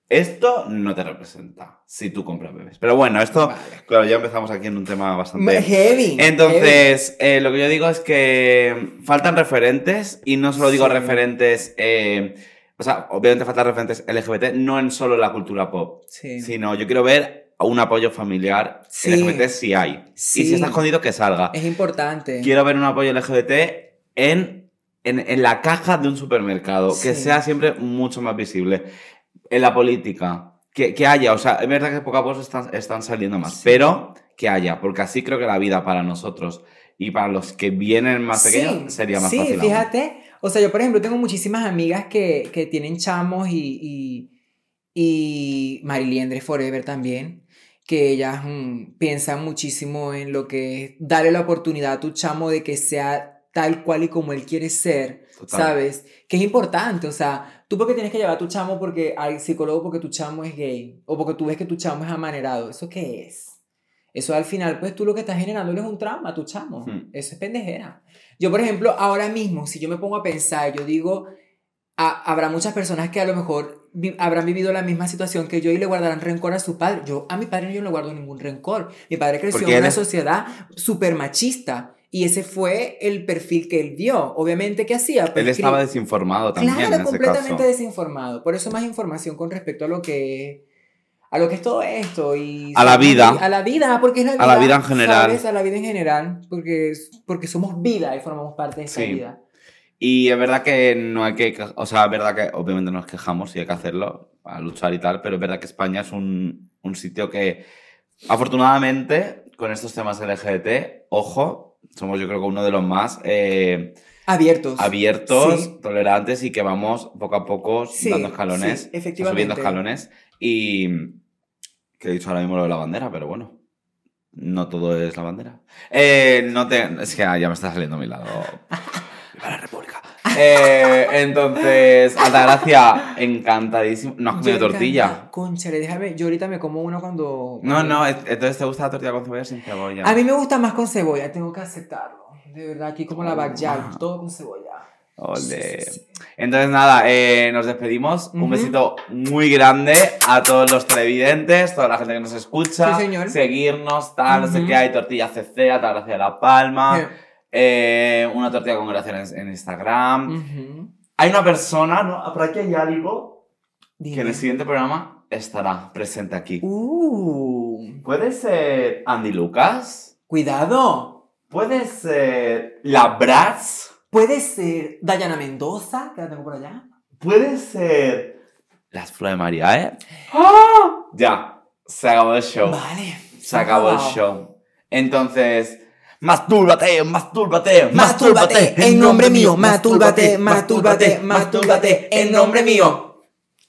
esto 0.10 0.66
no 0.70 0.96
te 0.96 1.04
representa 1.04 1.82
si 1.86 2.12
tú 2.12 2.24
compras 2.24 2.54
bebés. 2.54 2.78
Pero 2.78 2.96
bueno, 2.96 3.22
esto, 3.22 3.48
Vale. 3.48 3.60
claro, 3.88 4.06
ya 4.06 4.16
empezamos 4.18 4.50
aquí 4.52 4.68
en 4.68 4.78
un 4.78 4.86
tema 4.86 5.18
bastante... 5.18 5.62
Heavy. 5.62 5.66
heavy. 5.66 6.18
Entonces, 6.20 7.18
eh, 7.20 7.42
lo 7.42 7.52
que 7.52 7.60
yo 7.60 7.68
digo 7.68 7.90
es 7.90 8.00
que 8.00 8.94
faltan 9.04 9.36
referentes 9.36 10.22
y 10.24 10.38
no 10.38 10.54
solo 10.54 10.70
digo 10.72 10.86
Sí. 10.86 10.94
referentes, 10.94 11.74
eh, 11.78 12.36
o 12.78 12.84
sea, 12.84 13.08
obviamente 13.10 13.44
faltan 13.44 13.66
referentes 13.66 14.06
LGBT, 14.08 14.54
no 14.54 14.80
en 14.80 14.92
solo 14.92 15.18
la 15.18 15.34
cultura 15.34 15.70
pop, 15.72 16.04
Sí. 16.08 16.40
sino 16.42 16.74
yo 16.76 16.86
quiero 16.86 17.04
ver 17.04 17.47
un 17.60 17.80
apoyo 17.80 18.12
familiar 18.12 18.82
Sí. 18.90 19.10
LGBT 19.12 19.48
si 19.50 19.74
hay. 19.74 20.06
Sí. 20.16 20.42
Y 20.44 20.46
si 20.48 20.54
está 20.56 20.68
escondido, 20.68 21.02
que 21.02 21.12
salga. 21.12 21.52
Es 21.54 21.66
importante. 21.66 22.42
Quiero 22.44 22.64
ver 22.64 22.76
un 22.76 22.84
apoyo 22.84 23.12
LGBT 23.14 23.52
en, 24.16 24.70
en, 25.04 25.20
en 25.20 25.42
la 25.42 25.62
caja 25.62 25.98
de 25.98 26.08
un 26.08 26.18
supermercado, 26.18 26.90
que 26.90 27.16
Sí. 27.16 27.24
sea 27.24 27.42
siempre 27.42 27.74
mucho 27.74 28.22
más 28.22 28.36
visible. 28.36 28.84
En 29.50 29.62
la 29.62 29.74
política, 29.74 30.54
que, 30.74 30.94
que 30.94 31.08
haya, 31.08 31.34
o 31.34 31.38
sea, 31.38 31.54
es 31.56 31.68
verdad 31.68 31.92
que 31.92 32.02
poco 32.02 32.18
a 32.18 32.24
poco 32.24 32.42
están, 32.42 32.70
están 32.74 33.02
saliendo 33.02 33.40
más, 33.40 33.54
Sí. 33.56 33.62
pero 33.64 34.14
que 34.36 34.48
haya, 34.50 34.80
porque 34.80 35.02
así 35.02 35.24
creo 35.24 35.40
que 35.40 35.46
la 35.48 35.58
vida 35.58 35.84
para 35.84 36.04
nosotros 36.04 36.64
y 37.00 37.10
para 37.12 37.28
los 37.30 37.54
que 37.54 37.72
vienen 37.72 38.22
más 38.24 38.44
Sí, 38.44 38.60
pequeños 38.60 38.94
sería 38.94 39.20
más 39.20 39.32
sí, 39.32 39.38
fácil. 39.40 39.54
aún. 39.54 39.62
fíjate. 39.62 40.18
O 40.42 40.50
sea, 40.52 40.62
yo, 40.62 40.72
por 40.72 40.82
ejemplo, 40.82 41.02
tengo 41.02 41.18
muchísimas 41.18 41.66
amigas 41.66 42.06
que, 42.06 42.50
que 42.54 42.68
tienen 42.68 42.98
chamos 42.98 43.50
y, 43.50 43.80
y, 43.82 44.32
y 44.94 45.82
Mariliendre 45.84 46.42
Forever 46.42 46.84
también, 46.84 47.44
que 47.88 48.10
ellas 48.12 48.42
mm, 48.46 48.98
piensan 49.00 49.44
muchísimo 49.44 50.14
en 50.14 50.32
lo 50.34 50.48
que 50.48 50.84
es 50.84 50.92
darle 51.00 51.32
la 51.32 51.40
oportunidad 51.42 51.94
a 51.94 52.00
tu 52.00 52.12
chamo 52.12 52.50
de 52.52 52.62
que 52.62 52.78
sea 52.78 53.46
tal 53.54 53.84
cual 53.84 54.04
y 54.04 54.10
como 54.10 54.34
él 54.34 54.46
quiere 54.46 54.70
ser, 54.70 55.26
Total. 55.40 55.60
¿sabes? 55.60 56.06
Que 56.30 56.38
es 56.38 56.44
importante, 56.44 57.08
o 57.08 57.12
sea, 57.12 57.66
tú 57.68 57.78
porque 57.78 57.94
tienes 57.94 58.12
que 58.12 58.18
llevar 58.20 58.36
a 58.36 58.38
tu 58.38 58.48
chamo 58.48 58.78
porque 58.78 59.16
al 59.18 59.40
psicólogo 59.40 59.82
porque 59.82 60.00
tu 60.00 60.10
chamo 60.10 60.44
es 60.44 60.56
gay, 60.56 61.02
o 61.06 61.18
porque 61.18 61.34
tú 61.34 61.46
ves 61.46 61.58
que 61.58 61.66
tu 61.66 61.76
chamo 61.78 62.04
es 62.04 62.12
amanerado, 62.12 62.70
¿eso 62.70 62.88
qué 62.90 63.26
es? 63.26 63.54
Eso 64.14 64.36
al 64.36 64.46
final, 64.46 64.80
pues 64.80 64.94
tú 64.96 65.06
lo 65.06 65.14
que 65.14 65.22
estás 65.22 65.38
generando 65.40 65.72
es 65.72 65.80
un 65.88 65.98
trauma 65.98 66.30
a 66.30 66.34
tu 66.34 66.44
chamo. 66.44 66.86
Hmm. 66.88 67.10
Eso 67.14 67.34
es 67.34 67.40
pendejera. 67.40 68.04
Yo, 68.40 68.50
por 68.52 68.60
ejemplo, 68.62 68.92
ahora 68.98 69.30
mismo, 69.30 69.66
si 69.68 69.80
yo 69.80 69.88
me 69.90 69.98
pongo 69.98 70.16
a 70.18 70.24
pensar, 70.24 70.74
yo 70.76 70.84
digo, 70.86 71.28
a- 71.98 72.24
habrá 72.32 72.50
muchas 72.50 72.74
personas 72.74 73.10
que 73.10 73.22
a 73.22 73.26
lo 73.26 73.36
mejor 73.36 73.87
vi- 74.00 74.16
habrán 74.20 74.46
vivido 74.46 74.72
la 74.72 74.82
misma 74.84 75.08
situación 75.08 75.48
que 75.48 75.60
yo 75.62 75.72
y 75.72 75.78
le 75.78 75.86
guardarán 75.86 76.22
rencor 76.22 76.54
a 76.54 76.60
su 76.60 76.78
padre. 76.78 77.02
Yo, 77.06 77.26
a 77.30 77.38
mi 77.38 77.46
padre 77.48 77.74
yo 77.74 77.82
no 77.82 77.86
le 77.86 77.92
guardo 77.92 78.14
ningún 78.14 78.40
rencor. 78.40 78.90
Mi 79.10 79.18
padre 79.18 79.40
creció 79.40 79.68
en 79.68 79.80
una 79.80 79.92
sociedad 79.92 80.46
súper 80.76 81.16
machista. 81.16 81.94
Y 82.10 82.24
ese 82.24 82.44
fue 82.44 82.98
el 83.02 83.26
perfil 83.26 83.68
que 83.68 83.82
él 83.82 83.96
vio. 83.98 84.34
Obviamente, 84.38 84.86
¿qué 84.86 84.96
hacía? 84.96 85.26
Pues, 85.26 85.44
Él 85.44 85.50
estaba 85.50 85.82
desinformado 85.82 86.54
también 86.54 86.74
Claro, 86.76 86.88
en 86.96 87.02
ese 87.02 87.04
completamente 87.12 87.50
caso. 87.58 87.64
desinformado. 87.68 88.44
Por 88.44 88.56
eso 88.56 88.72
más 88.72 88.84
información 88.84 89.36
con 89.36 89.52
respecto 89.52 89.84
a 89.86 89.88
lo 89.90 90.02
que 90.02 90.66
a 91.30 91.38
lo 91.40 91.50
que 91.50 91.56
es 91.56 91.62
todo 91.62 91.82
esto 91.82 92.38
y 92.38 92.72
A 92.78 92.86
la 92.86 92.96
vida. 92.96 93.28
a 93.42 93.50
la 93.50 93.62
vida 93.62 94.00
porque 94.00 94.22
es 94.22 94.26
la 94.26 94.32
vida 94.36 94.44
A 94.46 94.48
la 94.48 94.58
vida 94.58 94.76
en 94.76 94.84
general. 94.84 95.22
¿sabes? 95.32 95.44
a 95.46 95.52
la 95.52 95.62
vida 95.62 95.76
en 95.76 95.84
general 95.84 96.42
porque 96.50 96.94
porque 97.26 97.48
somos 97.48 97.82
vida 97.82 98.16
y 98.16 98.22
formamos 98.22 98.54
parte 98.56 98.78
de 98.80 98.86
esa 98.86 99.02
Sí. 99.02 99.14
vida 99.16 99.42
Y 100.00 100.30
es 100.30 100.38
verdad 100.38 100.62
que 100.64 100.96
no 100.96 101.24
hay 101.24 101.34
que, 101.36 101.58
o 101.76 101.86
sea, 101.86 102.06
es 102.06 102.12
verdad 102.12 102.36
que 102.36 102.50
obviamente 102.56 102.92
nos 102.92 103.06
quejamos 103.08 103.56
y 103.56 103.60
hay 103.60 103.66
que 103.66 103.74
hacerlo, 103.74 104.32
a 104.44 104.60
luchar 104.62 104.94
y 104.94 105.00
tal, 105.00 105.22
pero 105.22 105.36
es 105.36 105.42
verdad 105.42 105.60
que 105.60 105.66
España 105.66 106.02
es 106.02 106.12
un, 106.12 106.70
un 106.84 106.96
sitio 106.96 107.30
que, 107.30 107.66
afortunadamente, 108.30 109.44
con 109.58 109.72
estos 109.72 109.94
temas 109.94 110.20
LGBT, 110.22 111.06
ojo, 111.10 111.80
somos 111.96 112.20
yo 112.20 112.28
creo 112.28 112.40
que 112.40 112.46
uno 112.46 112.64
de 112.64 112.70
los 112.72 112.84
más 112.84 113.20
eh, 113.24 113.96
abiertos 114.28 114.80
abiertos, 114.80 115.64
Sí. 115.64 115.80
tolerantes 115.82 116.44
y 116.44 116.52
que 116.52 116.62
vamos 116.62 117.10
poco 117.20 117.36
a 117.36 117.46
poco 117.46 117.86
Sí, 117.88 118.10
dando 118.10 118.28
escalones, 118.28 118.90
sí, 118.94 119.02
subiendo 119.24 119.56
escalones 119.56 120.12
y 120.40 120.88
que 121.98 122.10
he 122.10 122.12
dicho 122.12 122.30
ahora 122.30 122.42
mismo 122.42 122.56
lo 122.58 122.64
de 122.64 122.70
la 122.70 122.76
bandera, 122.76 123.10
pero 123.12 123.26
bueno. 123.28 123.54
No 124.40 124.68
todo 124.70 125.02
es 125.02 125.18
la 125.18 125.24
bandera. 125.24 125.62
Eh, 125.90 126.48
no 126.52 126.68
te, 126.68 126.88
es 127.02 127.16
que 127.16 127.24
ah, 127.24 127.40
ya 127.40 127.48
me 127.48 127.56
está 127.56 127.72
saliendo 127.74 127.96
a 127.96 128.00
mi 128.00 128.06
lado. 128.06 128.26
Eh, 130.38 131.08
entonces, 131.14 132.16
Altagracia, 132.18 133.16
encantadísimo. 133.18 134.16
¿No 134.18 134.32
has 134.32 134.36
comido 134.38 134.60
tortilla? 134.60 135.28
Cónchale, 135.32 135.80
déjame 135.80 136.16
yo 136.16 136.28
ahorita 136.28 136.48
me 136.48 136.60
como 136.60 136.82
una 136.82 137.00
cuando 137.00 137.60
No, 137.64 137.84
no, 137.84 138.06
es- 138.06 138.18
entonces 138.26 138.58
te 138.58 138.66
gusta 138.66 138.84
la 138.84 138.90
tortilla 138.92 139.12
con 139.12 139.24
cebolla 139.24 139.42
o 139.42 139.46
sin 139.46 139.62
cebolla. 139.62 140.04
a 140.06 140.14
mí 140.14 140.24
me 140.24 140.32
gusta 140.34 140.58
más 140.58 140.74
con 140.74 140.88
cebolla 140.88 141.32
tengo 141.32 141.52
que 141.52 141.62
aceptarlo 141.62 142.28
de 142.54 142.68
verdad 142.68 142.88
aquí 142.90 143.06
como 143.06 143.24
la 143.24 143.34
backyard 143.36 143.98
todo 143.98 144.18
con 144.20 144.30
cebolla 144.32 144.64
Ole. 145.20 145.40
Sí, 145.42 145.56
sí, 145.80 145.92
sí. 145.94 146.02
Entonces, 146.38 146.70
nada, 146.70 147.02
eh, 147.10 147.50
nos 147.52 147.66
despedimos. 147.66 148.30
Un 148.36 148.52
besito 148.52 148.96
muy 149.10 149.50
grande 149.52 149.96
a 150.28 150.44
todos 150.44 150.72
los 150.72 150.86
televidentes, 150.86 151.74
toda 151.74 151.88
la 151.88 151.98
gente 151.98 152.14
que 152.14 152.20
nos 152.20 152.34
escucha. 152.34 152.94
Sí, 152.96 153.02
señor. 153.02 153.28
Seguirnos, 153.32 154.16
tal, 154.16 154.42
no 154.42 154.48
sé 154.48 154.60
Ujú. 154.60 154.68
qué 154.68 154.76
hay, 154.76 154.92
tortilla 154.92 155.28
CC, 155.30 155.72
Altagracia 155.72 156.14
de 156.14 156.20
la 156.20 156.40
Palma. 156.40 157.00
Eh, 157.00 157.08
eh, 157.52 158.30
una 158.34 158.52
tortilla 158.52 158.78
con 158.78 158.88
gracias 158.88 159.32
en, 159.32 159.40
en 159.40 159.48
Instagram. 159.50 160.94
Hay 161.18 161.30
una 161.30 161.44
persona, 161.44 162.04
¿no? 162.04 162.34
Por 162.34 162.44
aquí 162.44 162.60
hay 162.60 162.74
algo 162.76 163.50
que 164.02 164.22
en 164.22 164.28
el 164.28 164.36
siguiente 164.36 164.66
programa 164.66 165.26
estará 165.30 165.92
presente 165.94 166.36
aquí. 166.36 166.60
Uh, 166.62 168.02
¿Puede 168.04 168.32
ser 168.32 169.04
Andy 169.06 169.32
Lucas? 169.32 170.08
cuidado. 170.28 171.32
¿Puede 171.50 171.86
ser 171.86 172.82
la 172.84 173.08
Bratz? 173.18 173.92
Puede 174.10 174.42
ser 174.42 175.00
Dayana 175.02 175.38
Mendoza, 175.38 176.12
que 176.14 176.22
la 176.22 176.30
tengo 176.30 176.44
por 176.44 176.56
allá. 176.56 176.84
¿Puede 177.20 177.58
ser 177.58 178.42
las 178.92 179.12
Flores 179.12 179.34
de 179.34 179.38
María, 179.38 179.82
eh? 179.82 179.98
¡Ah! 180.34 181.06
Ya, 181.14 181.64
se 181.86 182.10
acabó 182.10 182.36
el 182.36 182.44
show. 182.44 182.70
Vale. 182.70 183.18
Se 183.40 183.58
acabó 183.58 183.92
el 183.92 183.98
show. 183.98 184.58
Entonces, 184.90 185.87
mastúrbate, 186.22 187.04
mastúrbate, 187.04 187.90
Mastúrbate 187.94 188.76
en 188.78 189.00
nombre 189.00 189.30
mío, 189.30 189.56
mastúrbate, 189.56 190.38
mastúrbate, 190.38 191.20
mastúrbate 191.20 192.08
en 192.12 192.32
nombre 192.32 192.64
mío. 192.64 193.26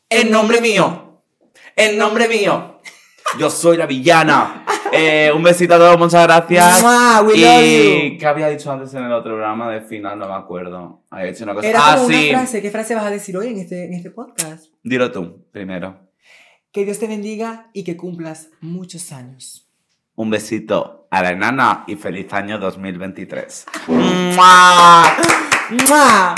En 0.09 0.30
nombre 0.30 0.61
mío. 0.61 1.22
En 1.76 1.99
nombre 1.99 2.28
mío. 2.28 2.80
Yo 3.38 3.51
soy 3.51 3.76
la 3.76 3.86
villana. 3.86 4.64
Eh, 4.90 5.30
un 5.36 5.42
besito 5.42 5.74
a 5.74 5.76
todos, 5.76 5.99
muchas 5.99 6.24
gracias. 6.24 6.80
Mua, 6.80 7.20
we 7.20 7.36
y 7.36 7.40
love 7.42 8.12
you. 8.12 8.18
¿qué 8.18 8.26
había 8.26 8.49
dicho 8.49 8.72
antes 8.72 8.94
en 8.94 9.05
el 9.05 9.12
otro 9.12 9.34
programa 9.34 9.70
de 9.70 9.82
final? 9.82 10.18
No 10.18 10.26
me 10.26 10.32
acuerdo. 10.32 11.05
Había 11.11 11.26
dicho 11.26 11.44
una 11.44 11.53
cosa. 11.53 11.68
Era 11.68 11.92
ah, 11.92 11.99
sí. 11.99 12.30
una 12.30 12.38
frase. 12.38 12.62
¿Qué 12.62 12.70
frase 12.70 12.94
vas 12.94 13.05
a 13.05 13.11
decir 13.11 13.36
hoy 13.36 13.49
en 13.49 13.59
este, 13.59 13.84
en 13.84 13.92
este 13.92 14.11
podcast? 14.11 14.72
Dilo 14.82 15.12
tú, 15.12 15.44
primero. 15.53 16.09
Que 16.72 16.86
Dios 16.86 16.99
te 16.99 17.07
bendiga 17.07 17.68
y 17.74 17.84
que 17.84 17.99
cumplas 17.99 18.49
muchos 18.62 19.12
años. 19.12 19.68
Un 20.14 20.30
besito 20.30 20.97
a 21.11 21.22
la 21.22 21.30
enana 21.30 21.84
y 21.86 21.96
feliz 21.96 22.32
año 22.32 22.59
2023. 22.59 23.66
¡Mua! 23.88 25.16
¡Mua! 25.88 26.34